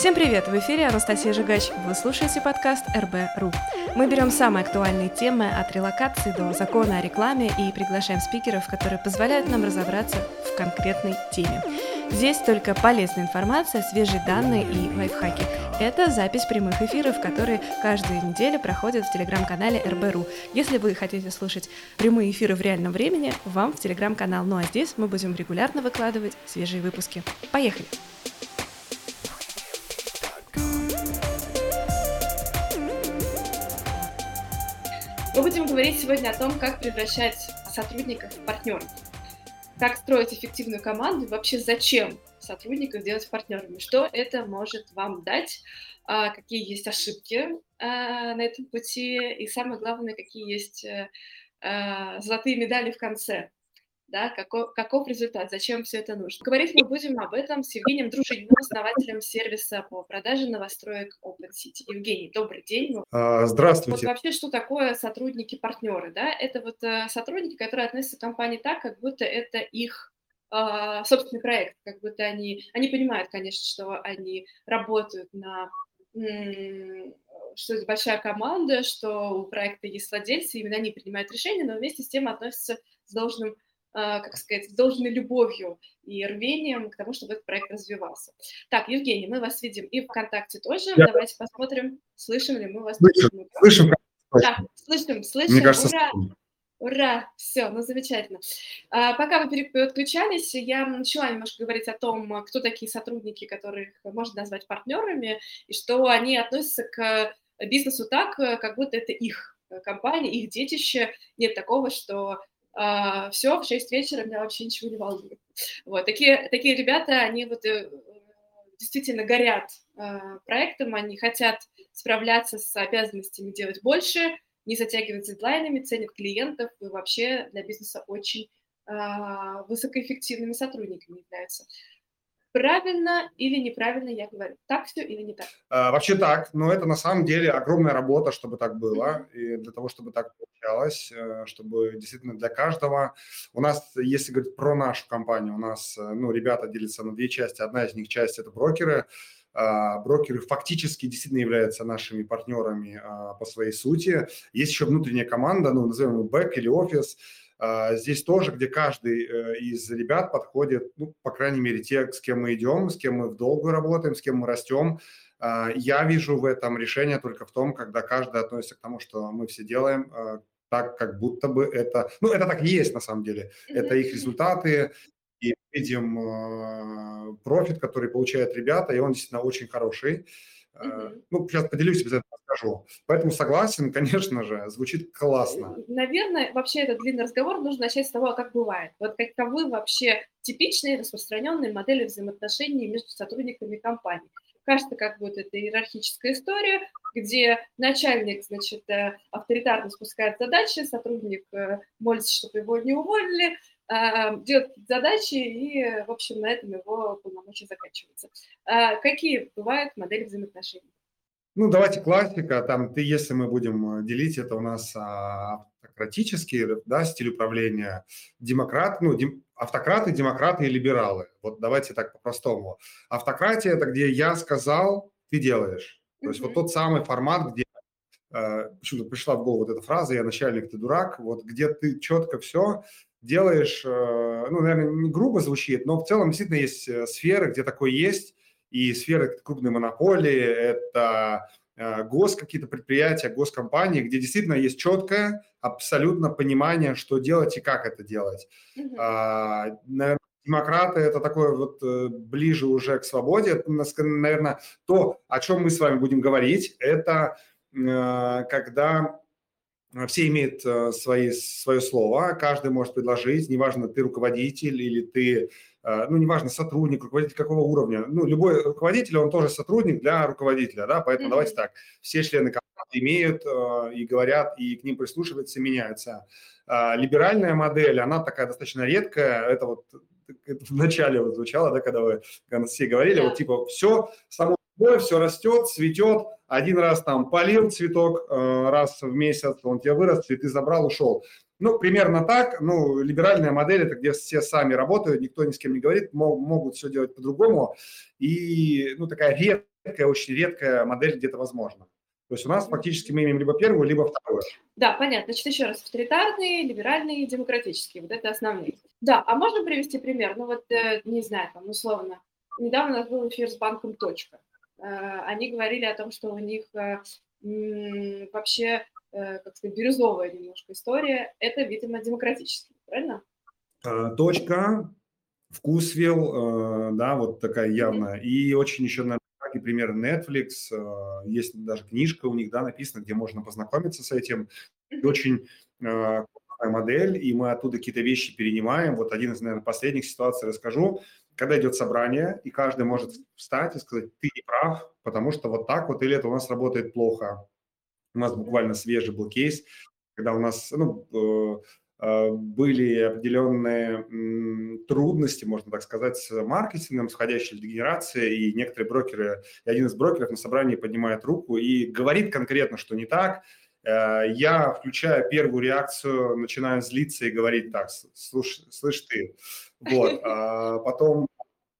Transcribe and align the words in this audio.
Всем 0.00 0.14
привет! 0.14 0.48
В 0.48 0.58
эфире 0.58 0.86
Анастасия 0.86 1.34
Жигач. 1.34 1.68
Вы 1.86 1.94
слушаете 1.94 2.40
подкаст 2.40 2.86
РБ.ру. 2.96 3.52
Мы 3.96 4.08
берем 4.08 4.30
самые 4.30 4.64
актуальные 4.64 5.10
темы 5.10 5.46
от 5.46 5.70
релокации 5.72 6.32
до 6.32 6.54
закона 6.54 6.96
о 6.96 7.02
рекламе 7.02 7.48
и 7.58 7.70
приглашаем 7.70 8.18
спикеров, 8.18 8.66
которые 8.66 8.98
позволяют 8.98 9.50
нам 9.50 9.62
разобраться 9.62 10.16
в 10.46 10.56
конкретной 10.56 11.16
теме. 11.32 11.62
Здесь 12.10 12.38
только 12.38 12.74
полезная 12.74 13.24
информация, 13.24 13.82
свежие 13.82 14.24
данные 14.26 14.62
и 14.62 14.88
лайфхаки. 14.96 15.44
Это 15.78 16.10
запись 16.10 16.46
прямых 16.46 16.80
эфиров, 16.80 17.20
которые 17.20 17.60
каждую 17.82 18.24
неделю 18.24 18.58
проходят 18.58 19.04
в 19.04 19.12
телеграм-канале 19.12 19.82
РБРУ. 19.84 20.26
Если 20.54 20.78
вы 20.78 20.94
хотите 20.94 21.30
слушать 21.30 21.68
прямые 21.98 22.30
эфиры 22.30 22.54
в 22.54 22.62
реальном 22.62 22.92
времени, 22.92 23.34
вам 23.44 23.74
в 23.74 23.78
телеграм-канал. 23.78 24.46
Ну 24.46 24.56
а 24.56 24.62
здесь 24.62 24.94
мы 24.96 25.08
будем 25.08 25.34
регулярно 25.34 25.82
выкладывать 25.82 26.32
свежие 26.46 26.80
выпуски. 26.80 27.22
Поехали! 27.52 27.84
Мы 35.40 35.44
будем 35.48 35.64
говорить 35.64 35.98
сегодня 35.98 36.28
о 36.28 36.38
том, 36.38 36.58
как 36.58 36.80
превращать 36.80 37.48
сотрудников 37.72 38.30
в 38.30 38.44
партнеров, 38.44 38.84
как 39.78 39.96
строить 39.96 40.34
эффективную 40.34 40.82
команду 40.82 41.24
и 41.24 41.28
вообще 41.28 41.58
зачем 41.58 42.18
сотрудников 42.38 43.04
делать 43.04 43.30
партнерами, 43.30 43.78
что 43.78 44.06
это 44.12 44.44
может 44.44 44.92
вам 44.92 45.24
дать, 45.24 45.62
а, 46.04 46.28
какие 46.28 46.70
есть 46.70 46.86
ошибки 46.86 47.48
а, 47.78 48.34
на 48.34 48.42
этом 48.42 48.66
пути? 48.66 49.16
И 49.32 49.46
самое 49.46 49.80
главное, 49.80 50.14
какие 50.14 50.46
есть 50.46 50.84
э, 50.84 51.08
а, 51.62 52.20
золотые 52.20 52.56
медали 52.56 52.90
в 52.90 52.98
конце 52.98 53.48
да, 54.10 54.28
каков, 54.30 54.72
каков 54.74 55.08
результат, 55.08 55.50
зачем 55.50 55.84
все 55.84 55.98
это 55.98 56.16
нужно. 56.16 56.44
Говорить 56.44 56.74
мы 56.74 56.86
будем 56.86 57.18
об 57.20 57.34
этом 57.34 57.62
с 57.62 57.74
Евгением 57.74 58.10
Дружининым, 58.10 58.54
основателем 58.58 59.20
сервиса 59.20 59.86
по 59.88 60.02
продаже 60.02 60.48
новостроек 60.48 61.16
OpenCity. 61.24 61.84
Евгений, 61.88 62.30
добрый 62.34 62.62
день. 62.62 62.96
А, 63.10 63.46
здравствуйте. 63.46 64.06
Вот 64.06 64.08
вообще, 64.08 64.32
что 64.32 64.50
такое 64.50 64.94
сотрудники-партнеры? 64.94 66.12
Да? 66.12 66.30
Это 66.32 66.60
вот 66.60 66.82
э, 66.82 67.06
сотрудники, 67.08 67.56
которые 67.56 67.86
относятся 67.86 68.16
к 68.16 68.20
компании 68.20 68.58
так, 68.58 68.82
как 68.82 69.00
будто 69.00 69.24
это 69.24 69.58
их 69.58 70.12
э, 70.52 71.04
собственный 71.04 71.40
проект, 71.40 71.76
как 71.84 72.00
будто 72.00 72.24
они, 72.24 72.64
они 72.72 72.88
понимают, 72.88 73.30
конечно, 73.30 73.64
что 73.64 74.00
они 74.02 74.46
работают 74.66 75.28
на 75.32 75.70
что 77.54 77.74
это 77.74 77.86
большая 77.86 78.18
команда, 78.18 78.82
что 78.82 79.30
у 79.30 79.44
проекта 79.44 79.86
есть 79.86 80.10
владельцы, 80.10 80.58
именно 80.58 80.76
они 80.76 80.90
принимают 80.90 81.30
решения, 81.30 81.64
но 81.64 81.78
вместе 81.78 82.02
с 82.02 82.08
тем 82.08 82.26
относятся 82.26 82.78
с 83.04 83.12
должным 83.12 83.54
как 83.92 84.36
сказать, 84.36 84.74
должной 84.76 85.10
любовью 85.10 85.78
и 86.04 86.24
рвением 86.24 86.90
к 86.90 86.96
тому, 86.96 87.12
чтобы 87.12 87.34
этот 87.34 87.44
проект 87.44 87.70
развивался. 87.70 88.32
Так, 88.68 88.88
Евгений, 88.88 89.26
мы 89.26 89.40
вас 89.40 89.62
видим 89.62 89.84
и 89.86 90.00
ВКонтакте 90.06 90.60
тоже. 90.60 90.90
Я... 90.96 91.06
Давайте 91.06 91.36
посмотрим, 91.36 92.00
слышим 92.14 92.58
ли 92.58 92.66
мы 92.66 92.82
вас. 92.82 92.98
Слышим, 92.98 93.48
слышим. 93.58 93.94
Да, 94.32 94.58
слышим, 94.74 95.22
слышим. 95.24 95.54
Мне 95.54 95.62
кажется, 95.62 95.88
Ура! 95.88 96.10
Ура! 96.78 97.30
Все, 97.36 97.68
ну 97.68 97.82
замечательно. 97.82 98.38
А, 98.90 99.12
пока 99.14 99.44
вы 99.44 99.50
переключались, 99.50 100.54
я 100.54 100.86
начала 100.86 101.30
немножко 101.30 101.64
говорить 101.64 101.88
о 101.88 101.98
том, 101.98 102.44
кто 102.44 102.60
такие 102.60 102.90
сотрудники, 102.90 103.44
которых 103.44 103.88
можно 104.04 104.42
назвать 104.42 104.66
партнерами, 104.66 105.40
и 105.66 105.74
что 105.74 106.06
они 106.06 106.38
относятся 106.38 106.84
к 106.84 107.34
бизнесу 107.66 108.08
так, 108.08 108.36
как 108.36 108.76
будто 108.76 108.96
это 108.96 109.12
их 109.12 109.58
компания, 109.84 110.32
их 110.32 110.48
детище. 110.48 111.12
Нет 111.36 111.54
такого, 111.54 111.90
что 111.90 112.40
а, 112.72 113.30
все, 113.30 113.60
в 113.60 113.64
6 113.64 113.90
вечера 113.92 114.24
меня 114.24 114.40
вообще 114.40 114.64
ничего 114.64 114.90
не 114.90 114.96
волнует. 114.96 115.38
Вот, 115.84 116.06
такие, 116.06 116.48
такие 116.50 116.76
ребята, 116.76 117.20
они 117.20 117.44
вот 117.44 117.64
э, 117.64 117.90
действительно 118.78 119.24
горят 119.24 119.70
а, 119.96 120.38
проектом, 120.46 120.94
они 120.94 121.16
хотят 121.16 121.60
справляться 121.92 122.58
с 122.58 122.74
обязанностями 122.76 123.50
делать 123.50 123.82
больше, 123.82 124.36
не 124.66 124.76
затягивать 124.76 125.26
дедлайнами, 125.26 125.80
ценят 125.80 126.12
клиентов 126.12 126.70
и 126.80 126.86
вообще 126.86 127.48
для 127.52 127.62
бизнеса 127.62 128.04
очень 128.06 128.48
а, 128.86 129.62
высокоэффективными 129.64 130.52
сотрудниками 130.52 131.20
являются. 131.20 131.64
Правильно 132.52 133.30
или 133.36 133.60
неправильно 133.60 134.08
я 134.08 134.28
говорю? 134.28 134.56
Так 134.66 134.86
все 134.86 135.02
или 135.02 135.22
не 135.22 135.34
так? 135.34 135.46
А, 135.68 135.92
вообще 135.92 136.16
так, 136.16 136.52
но 136.52 136.72
это 136.72 136.86
на 136.86 136.96
самом 136.96 137.24
деле 137.24 137.50
огромная 137.50 137.92
работа, 137.92 138.32
чтобы 138.32 138.56
так 138.56 138.78
было, 138.78 139.26
и 139.32 139.56
для 139.56 139.72
того, 139.72 139.88
чтобы 139.88 140.10
так 140.10 140.34
получалось, 140.36 141.12
э, 141.14 141.44
чтобы 141.46 141.92
действительно 141.94 142.36
для 142.36 142.48
каждого. 142.48 143.14
У 143.52 143.60
нас, 143.60 143.92
если 143.96 144.32
говорить 144.32 144.56
про 144.56 144.74
нашу 144.74 145.06
компанию, 145.06 145.54
у 145.54 145.58
нас, 145.58 145.96
э, 145.96 146.02
ну, 146.02 146.32
ребята 146.32 146.66
делятся 146.66 147.04
на 147.04 147.14
две 147.14 147.28
части. 147.28 147.62
Одна 147.62 147.84
из 147.84 147.94
них 147.94 148.08
часть– 148.08 148.38
это 148.40 148.50
брокеры, 148.50 149.06
а, 149.52 149.98
брокеры 149.98 150.40
фактически 150.40 151.06
действительно 151.06 151.40
являются 151.40 151.84
нашими 151.84 152.22
партнерами 152.22 153.00
а, 153.02 153.34
по 153.34 153.44
своей 153.44 153.72
сути. 153.72 154.28
Есть 154.52 154.72
еще 154.72 154.84
внутренняя 154.84 155.24
команда, 155.24 155.72
ну, 155.72 155.86
назовем 155.86 156.12
его 156.12 156.24
бэк 156.24 156.56
или 156.56 156.68
офис, 156.68 157.16
здесь 157.92 158.22
тоже, 158.24 158.52
где 158.52 158.68
каждый 158.68 159.24
э, 159.24 159.58
из 159.58 159.90
ребят 159.90 160.32
подходит, 160.32 160.92
ну, 160.96 161.14
по 161.22 161.30
крайней 161.30 161.60
мере, 161.60 161.80
те, 161.80 162.10
с 162.10 162.20
кем 162.20 162.42
мы 162.42 162.54
идем, 162.54 162.88
с 162.88 162.96
кем 162.96 163.16
мы 163.16 163.28
в 163.28 163.36
долгую 163.36 163.72
работаем, 163.72 164.14
с 164.14 164.22
кем 164.22 164.36
мы 164.36 164.46
растем. 164.46 164.98
А, 165.38 165.70
я 165.74 166.04
вижу 166.04 166.38
в 166.38 166.46
этом 166.46 166.78
решение 166.78 167.18
только 167.18 167.44
в 167.44 167.52
том, 167.52 167.74
когда 167.74 168.00
каждый 168.00 168.40
относится 168.40 168.76
к 168.76 168.80
тому, 168.80 168.98
что 168.98 169.30
мы 169.30 169.46
все 169.46 169.62
делаем 169.62 170.10
а, 170.12 170.40
так, 170.70 170.96
как 170.96 171.18
будто 171.18 171.48
бы 171.48 171.64
это... 171.64 172.10
Ну, 172.20 172.32
это 172.32 172.46
так 172.46 172.62
и 172.62 172.68
есть 172.68 172.94
на 172.94 173.00
самом 173.00 173.24
деле. 173.24 173.50
Это 173.68 173.94
их 173.94 174.12
результаты, 174.14 174.92
и 175.40 175.54
видим 175.72 177.38
профит, 177.42 177.78
который 177.78 178.10
получают 178.10 178.54
ребята, 178.54 178.92
и 178.92 178.98
он 178.98 179.12
действительно 179.12 179.40
очень 179.40 179.68
хороший. 179.68 180.26
Ну, 181.30 181.48
сейчас 181.48 181.68
поделюсь, 181.68 182.02
обязательно 182.02 182.36
скажу. 182.60 182.86
Поэтому 183.06 183.32
согласен, 183.32 183.92
конечно 183.92 184.44
же, 184.44 184.64
звучит 184.68 185.12
классно. 185.12 185.76
Наверное, 185.88 186.52
вообще 186.52 186.80
этот 186.80 186.98
длинный 186.98 187.24
разговор 187.24 187.60
нужно 187.60 187.86
начать 187.86 188.06
с 188.06 188.10
того, 188.10 188.34
как 188.34 188.52
бывает. 188.52 188.92
Вот 188.98 189.16
каковы 189.16 189.68
вообще 189.68 190.22
типичные 190.42 190.98
распространенные 190.98 191.72
модели 191.72 192.04
взаимоотношений 192.04 192.88
между 192.88 193.08
сотрудниками 193.08 193.76
компании. 193.76 194.28
Кажется, 194.64 194.94
как 194.94 195.18
будет 195.18 195.38
это 195.38 195.58
иерархическая 195.58 196.32
история, 196.32 196.82
где 197.14 197.58
начальник, 197.78 198.44
значит, 198.44 198.88
э, 198.88 199.16
авторитарно 199.30 199.90
спускает 199.90 200.36
задачи, 200.38 200.84
сотрудник 200.84 201.44
э, 201.52 201.78
молится, 201.98 202.32
чтобы 202.32 202.58
его 202.58 202.78
не 202.78 202.92
уволили, 202.92 203.56
а, 203.88 204.36
делает 204.36 204.70
задачи, 204.86 205.34
и, 205.34 206.04
в 206.06 206.10
общем, 206.12 206.40
на 206.40 206.50
этом 206.52 206.70
его 206.72 207.16
полномочия 207.24 207.66
заканчиваются. 207.66 208.28
А 208.64 208.96
какие 208.96 209.50
бывают 209.56 209.96
модели 209.96 210.24
взаимоотношений? 210.24 210.92
Ну, 211.56 211.68
давайте 211.68 212.00
классика. 212.00 212.62
Там 212.62 212.94
ты, 212.94 213.02
если 213.02 213.34
мы 213.34 213.48
будем 213.48 213.98
э, 213.98 214.04
делить, 214.04 214.38
это 214.38 214.54
у 214.54 214.60
нас 214.60 214.94
а, 214.94 215.66
автократический 215.82 216.80
да, 216.86 217.04
стиль 217.04 217.30
управления, 217.30 218.04
демократ, 218.38 219.02
ну, 219.02 219.14
дем, 219.14 219.42
автократы, 219.54 220.12
демократы 220.12 220.66
и 220.66 220.70
либералы. 220.70 221.26
Вот 221.42 221.60
давайте 221.60 221.92
так 221.92 222.12
по-простому. 222.12 222.78
Автократия– 223.08 223.72
это 223.74 223.86
где 223.86 224.08
я 224.10 224.36
сказал, 224.36 225.12
ты 225.30 225.38
делаешь. 225.38 226.00
То 226.22 226.28
есть 226.28 226.40
mm-hmm. 226.40 226.44
вот 226.44 226.54
тот 226.54 226.70
самый 226.70 227.04
формат, 227.04 227.52
где 227.52 227.64
э, 228.32 228.70
почему-то 228.80 229.10
пришла 229.10 229.34
в 229.34 229.44
голову 229.44 229.66
вот 229.66 229.70
эта 229.70 229.80
фраза 229.80 230.14
«я 230.14 230.22
начальник, 230.22 230.70
ты 230.70 230.78
дурак», 230.78 231.18
вот 231.18 231.44
где 231.44 231.68
ты 231.72 231.98
четко 231.98 232.38
все 232.38 232.82
делаешь, 233.22 233.82
э, 233.84 234.46
ну, 234.50 234.60
наверное, 234.60 234.90
не 234.90 235.10
грубо 235.10 235.40
звучит, 235.40 235.84
но 235.84 236.00
в 236.00 236.06
целом 236.06 236.30
действительно 236.30 236.58
есть 236.58 236.88
э, 236.88 237.06
сферы, 237.06 237.50
где 237.50 237.62
такое 237.62 237.90
есть, 237.90 238.34
и 238.70 238.92
сферы 238.94 239.38
крупной 239.42 239.70
монополии, 239.70 240.40
это 240.40 241.48
э, 241.76 242.04
гос 242.04 242.36
какие-то 242.36 242.66
предприятия, 242.66 243.28
госкомпании, 243.28 244.02
где 244.02 244.18
действительно 244.18 244.54
есть 244.54 244.78
четкое, 244.78 245.42
абсолютно 245.60 246.30
понимание, 246.30 246.94
что 246.94 247.18
делать 247.18 247.56
и 247.56 247.60
как 247.60 247.86
это 247.86 248.02
делать. 248.02 248.48
Mm-hmm. 248.78 248.94
А, 248.98 249.78
наверное, 249.86 250.18
демократы 250.44 251.00
это 251.00 251.20
такое 251.20 251.54
вот 251.54 251.82
ближе 252.10 252.66
уже 252.66 252.98
к 252.98 253.04
свободе. 253.04 253.50
Это, 253.52 253.70
наверное, 253.70 254.60
то, 254.86 255.20
о 255.28 255.40
чем 255.40 255.62
мы 255.62 255.70
с 255.70 255.78
вами 255.78 255.98
будем 255.98 256.20
говорить, 256.20 256.76
это 256.80 257.36
когда 257.72 259.20
Э, 259.94 260.06
все 260.06 260.28
имеют 260.28 260.64
э, 260.64 260.92
свои, 260.92 261.30
свое 261.30 261.80
слово, 261.80 262.34
каждый 262.34 262.70
может 262.70 262.94
предложить, 262.94 263.48
неважно, 263.48 263.88
ты 263.88 264.02
руководитель 264.02 264.80
или 264.80 265.02
ты, 265.02 265.44
э, 265.44 265.48
ну, 265.82 266.16
неважно, 266.16 266.48
сотрудник, 266.48 267.02
руководитель 267.02 267.36
какого 267.36 267.60
уровня. 267.60 268.04
Ну, 268.06 268.26
любой 268.26 268.62
руководитель, 268.62 269.18
он 269.18 269.30
тоже 269.30 269.48
сотрудник 269.48 270.00
для 270.00 270.26
руководителя, 270.26 270.86
да, 270.86 271.00
поэтому 271.00 271.28
mm-hmm. 271.28 271.30
давайте 271.30 271.54
так, 271.54 271.72
все 272.00 272.22
члены 272.22 272.50
команды 272.50 272.98
имеют 272.98 273.44
и 273.94 274.04
говорят, 274.04 274.58
и 274.58 274.76
к 274.76 274.84
ним 274.84 274.96
прислушиваются, 274.96 275.60
меняются. 275.60 276.26
Либеральная 276.68 277.54
модель, 277.54 277.98
она 278.00 278.22
такая 278.22 278.46
достаточно 278.46 278.82
редкая, 278.82 279.44
это 279.48 279.66
вот 279.66 279.84
это 280.44 280.64
в 280.64 280.72
начале 280.72 281.20
вот 281.20 281.34
звучало, 281.34 281.70
да, 281.70 281.80
когда 281.80 282.00
вы 282.00 282.22
когда 282.48 282.66
все 282.66 282.86
говорили, 282.86 283.20
yeah. 283.20 283.28
вот 283.28 283.36
типа 283.36 283.66
все 283.66 284.10
само 284.28 284.56
все 284.98 285.18
растет, 285.18 285.66
цветет, 285.68 286.26
один 286.46 286.78
раз 286.78 287.02
там 287.02 287.28
полил 287.28 287.70
цветок 287.70 288.26
э, 288.30 288.70
раз 288.70 289.02
в 289.02 289.12
месяц, 289.12 289.58
он 289.62 289.78
тебе 289.78 289.92
вырос, 289.92 290.24
цветы 290.24 290.48
забрал, 290.48 290.86
ушел. 290.86 291.24
Ну, 291.60 291.78
примерно 291.78 292.24
так. 292.24 292.60
Ну, 292.60 293.00
либеральная 293.00 293.52
модель– 293.52 293.82
это 293.84 293.94
где 293.94 294.12
все 294.12 294.40
сами 294.40 294.74
работают, 294.74 295.20
никто 295.20 295.44
ни 295.44 295.52
с 295.52 295.58
кем 295.58 295.74
не 295.74 295.80
говорит, 295.80 296.12
могут 296.12 296.74
все 296.74 296.90
делать 296.90 297.14
по-другому. 297.14 297.76
И, 298.18 298.94
ну, 298.98 299.06
такая 299.06 299.36
редкая, 299.36 300.06
очень 300.06 300.34
редкая 300.34 300.84
модель 300.84 301.16
где-то 301.16 301.36
возможна. 301.36 301.86
То 302.28 302.34
есть 302.34 302.46
у 302.46 302.48
нас 302.48 302.68
фактически 302.68 303.10
мы 303.10 303.24
имеем 303.24 303.38
либо 303.40 303.58
первую, 303.58 303.88
либо 303.88 304.06
вторую. 304.06 304.42
Да, 304.76 304.92
понятно. 304.92 305.32
Значит, 305.32 305.46
еще 305.46 305.66
раз, 305.66 305.82
авторитарные, 305.82 306.62
либеральные, 306.62 307.26
демократические. 307.26 308.02
Вот 308.02 308.12
это 308.12 308.30
основные. 308.30 308.78
Да, 309.00 309.22
а 309.26 309.34
можно 309.34 309.64
привести 309.64 309.98
пример? 309.98 310.36
Ну 310.36 310.46
вот, 310.46 310.64
э, 310.70 311.00
не 311.04 311.22
знаю, 311.22 311.50
там, 311.52 311.68
условно, 311.68 312.20
недавно 312.60 312.94
у 312.94 312.98
нас 313.00 313.08
был 313.08 313.28
эфир 313.28 313.50
с 313.50 313.56
банком 313.56 313.94
«Точка». 313.94 314.38
Э, 314.78 315.22
они 315.26 315.50
говорили 315.50 315.84
о 315.84 315.96
том, 315.96 316.12
что 316.12 316.28
у 316.28 316.38
них 316.38 316.66
э, 316.72 316.98
вообще, 318.32 318.86
как 319.12 319.56
сказать, 319.56 319.76
бирюзовая 319.76 320.32
немножко 320.32 320.72
история. 320.72 321.34
Это, 321.38 321.62
видимо, 321.62 322.02
демократический, 322.02 322.74
правильно? 322.86 323.22
Точка, 324.16 324.94
вкусвилл, 325.50 326.96
да, 326.96 327.16
вот 327.16 327.40
такая 327.40 327.70
явная. 327.70 328.18
Mm-hmm. 328.18 328.24
И 328.24 328.54
очень 328.54 328.84
еще, 328.84 329.02
наверное, 329.02 329.20
и 329.54 329.58
пример 329.58 329.92
Netflix, 329.96 331.24
есть 331.26 331.64
даже 331.64 331.84
книжка 331.84 332.26
у 332.26 332.34
них, 332.34 332.50
да, 332.50 332.62
написана, 332.62 333.02
где 333.02 333.14
можно 333.14 333.42
познакомиться 333.42 334.02
с 334.02 334.12
этим. 334.12 334.48
Mm-hmm. 334.92 335.06
очень 335.06 335.46
модель, 336.62 337.16
и 337.24 337.32
мы 337.32 337.50
оттуда 337.50 337.78
какие-то 337.78 338.02
вещи 338.02 338.36
перенимаем. 338.36 338.96
Вот 338.96 339.12
один 339.12 339.32
из, 339.32 339.40
наверное, 339.40 339.64
последних 339.64 340.04
ситуаций 340.04 340.48
расскажу. 340.48 341.00
Когда 341.34 341.58
идет 341.58 341.74
собрание, 341.74 342.40
и 342.44 342.50
каждый 342.50 342.84
может 342.84 343.12
встать 343.34 343.74
и 343.76 343.78
сказать, 343.78 344.10
ты 344.18 344.28
не 344.34 344.42
прав, 344.42 344.92
потому 345.02 345.32
что 345.32 345.48
вот 345.48 345.66
так 345.66 345.88
вот, 345.88 346.02
или 346.02 346.14
это 346.14 346.28
у 346.28 346.32
нас 346.32 346.50
работает 346.50 346.92
плохо. 346.92 347.46
У 348.14 348.18
нас 348.18 348.34
буквально 348.34 348.74
свежий 348.74 349.14
был 349.14 349.28
кейс, 349.28 349.62
когда 350.14 350.34
у 350.34 350.40
нас 350.40 350.70
ну, 350.72 351.06
э, 352.00 352.04
э, 352.04 352.30
были 352.30 353.00
определенные 353.00 354.04
трудности, 354.88 355.44
можно 355.44 355.70
так 355.70 355.82
сказать, 355.82 356.16
с 356.16 356.30
маркетингом, 356.30 357.08
сходящей 357.08 357.58
дегенерацией, 357.58 358.50
и 358.50 358.54
некоторые 358.54 358.88
брокеры, 358.88 359.42
и 359.64 359.70
один 359.70 359.86
из 359.86 359.94
брокеров 359.94 360.30
на 360.30 360.36
собрании 360.36 360.76
поднимает 360.76 361.24
руку 361.24 361.56
и 361.56 361.86
говорит 361.86 362.32
конкретно, 362.32 362.76
что 362.76 362.96
не 362.96 363.06
так, 363.06 363.42
Э, 363.82 364.24
я 364.34 364.74
включаю 364.74 365.28
первую 365.28 365.62
реакцию, 365.62 366.36
начинаю 366.36 366.82
злиться 366.82 367.26
и 367.26 367.30
говорить 367.30 367.72
так, 367.72 367.88
слушай, 368.14 368.66
слышь 368.70 369.00
ты, 369.02 369.36
вот, 369.80 370.20
а 370.22 370.78
потом 370.80 371.26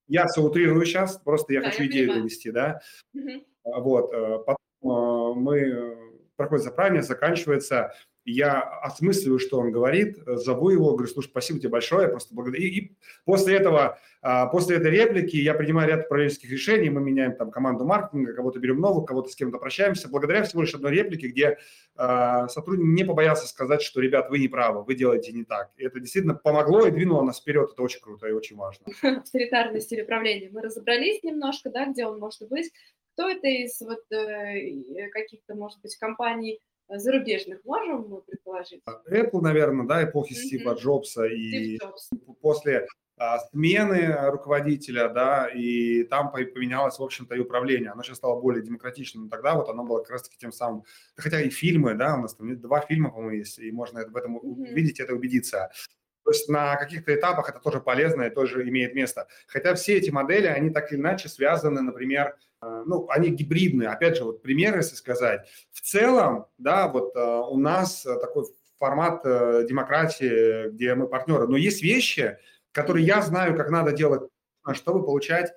я 0.07 0.27
все 0.27 0.41
утрирую 0.41 0.85
сейчас, 0.85 1.17
просто 1.17 1.53
я 1.53 1.61
да, 1.61 1.69
хочу 1.69 1.83
я 1.83 1.89
идею 1.89 2.13
довести, 2.13 2.51
да, 2.51 2.81
угу. 3.13 3.45
вот, 3.63 4.11
потом 4.45 5.41
мы 5.41 6.00
проходит 6.41 6.65
заправление, 6.65 7.03
заканчивается, 7.03 7.93
я 8.25 8.61
осмысливаю, 8.61 9.39
что 9.39 9.59
он 9.59 9.71
говорит, 9.71 10.17
зову 10.25 10.69
его, 10.69 10.93
говорю, 10.93 11.11
слушай, 11.11 11.29
спасибо 11.29 11.59
тебе 11.59 11.69
большое, 11.69 12.07
просто 12.07 12.35
благодарю. 12.35 12.63
И, 12.63 12.91
после 13.25 13.55
этого, 13.55 13.97
а, 14.21 14.45
после 14.45 14.77
этой 14.77 14.91
реплики 14.91 15.37
я 15.37 15.55
принимаю 15.55 15.89
ряд 15.89 16.05
управленческих 16.05 16.51
решений, 16.51 16.91
мы 16.91 17.01
меняем 17.01 17.35
там 17.35 17.49
команду 17.49 17.83
маркетинга, 17.83 18.33
кого-то 18.33 18.59
берем 18.59 18.79
новую, 18.79 19.05
кого-то 19.05 19.29
с 19.29 19.35
кем-то 19.35 19.57
прощаемся, 19.57 20.07
благодаря 20.07 20.43
всего 20.43 20.61
лишь 20.61 20.73
одной 20.75 20.91
реплике, 20.91 21.29
где 21.29 21.57
а, 21.95 22.47
сотрудник 22.47 22.85
не 22.85 23.03
побоялся 23.03 23.47
сказать, 23.47 23.81
что, 23.81 23.99
ребят, 24.01 24.29
вы 24.29 24.37
не 24.37 24.47
правы, 24.47 24.83
вы 24.83 24.93
делаете 24.93 25.31
не 25.31 25.43
так. 25.43 25.71
И 25.77 25.83
это 25.83 25.99
действительно 25.99 26.35
помогло 26.35 26.85
и 26.85 26.91
двинуло 26.91 27.23
нас 27.23 27.41
вперед, 27.41 27.71
это 27.73 27.81
очень 27.81 28.01
круто 28.01 28.27
и 28.27 28.33
очень 28.33 28.55
важно. 28.55 28.85
Авторитарный 29.01 29.81
стиль 29.81 30.03
управления. 30.03 30.49
Мы 30.51 30.61
разобрались 30.61 31.23
немножко, 31.23 31.71
да, 31.71 31.87
где 31.87 32.05
он 32.05 32.19
может 32.19 32.47
быть. 32.49 32.71
Кто 33.21 33.29
это 33.29 33.47
из 33.47 33.79
вот 33.81 34.11
э, 34.11 35.09
каких-то, 35.11 35.53
может 35.53 35.79
быть, 35.81 35.95
компаний, 35.97 36.59
зарубежных 36.89 37.63
можем 37.63 38.09
мы 38.09 38.21
предположить? 38.21 38.81
Apple, 39.07 39.41
наверное, 39.41 39.85
да, 39.85 40.03
эпохи 40.03 40.33
mm-hmm. 40.33 40.35
Стива 40.35 40.73
Джобса 40.73 41.25
и 41.25 41.77
после 42.41 42.87
а, 43.17 43.37
смены 43.37 44.31
руководителя, 44.31 45.07
да, 45.09 45.47
и 45.47 46.03
там 46.05 46.31
поменялось, 46.31 46.97
в 46.97 47.03
общем-то, 47.03 47.35
и 47.35 47.39
управление. 47.39 47.91
Оно 47.91 48.01
сейчас 48.01 48.17
стало 48.17 48.41
более 48.41 48.63
демократичным. 48.63 49.29
Тогда 49.29 49.53
вот 49.53 49.69
оно 49.69 49.83
было 49.83 49.99
как 49.99 50.13
раз-таки 50.13 50.37
тем 50.39 50.51
самым, 50.51 50.83
хотя 51.15 51.41
и 51.41 51.51
фильмы, 51.51 51.93
да, 51.93 52.15
у 52.15 52.21
нас 52.21 52.33
там 52.33 52.59
два 52.59 52.79
фильма, 52.81 53.11
по-моему, 53.11 53.35
есть, 53.35 53.59
и 53.59 53.71
можно 53.71 54.03
в 54.03 54.17
этом 54.17 54.37
mm-hmm. 54.37 54.71
увидеть, 54.71 54.99
это 54.99 55.13
убедиться. 55.13 55.69
То 56.23 56.31
есть 56.31 56.49
на 56.49 56.75
каких-то 56.75 57.13
этапах 57.13 57.49
это 57.49 57.59
тоже 57.59 57.79
полезно 57.79 58.23
и 58.23 58.29
тоже 58.29 58.67
имеет 58.67 58.93
место. 58.93 59.27
Хотя 59.47 59.73
все 59.75 59.97
эти 59.97 60.09
модели, 60.09 60.47
они 60.47 60.69
так 60.69 60.91
или 60.91 60.99
иначе 60.99 61.29
связаны, 61.29 61.81
например, 61.81 62.27
э, 62.27 62.50
ну, 62.61 63.07
они 63.09 63.29
гибридные. 63.29 63.89
Опять 63.89 64.17
же, 64.17 64.23
вот 64.23 64.41
пример, 64.41 64.77
если 64.77 64.95
сказать. 64.95 65.47
В 65.71 65.81
целом, 65.81 66.45
да, 66.57 66.87
вот 66.87 67.15
э, 67.15 67.19
у 67.19 67.57
нас 67.57 68.03
такой 68.03 68.45
формат 68.77 69.21
э, 69.25 69.65
демократии, 69.67 70.69
где 70.69 70.95
мы 70.95 71.07
партнеры. 71.07 71.47
Но 71.47 71.57
есть 71.57 71.81
вещи, 71.81 72.37
которые 72.71 73.05
я 73.05 73.21
знаю, 73.21 73.55
как 73.55 73.69
надо 73.69 73.91
делать, 73.91 74.29
чтобы 74.73 75.03
получать 75.03 75.53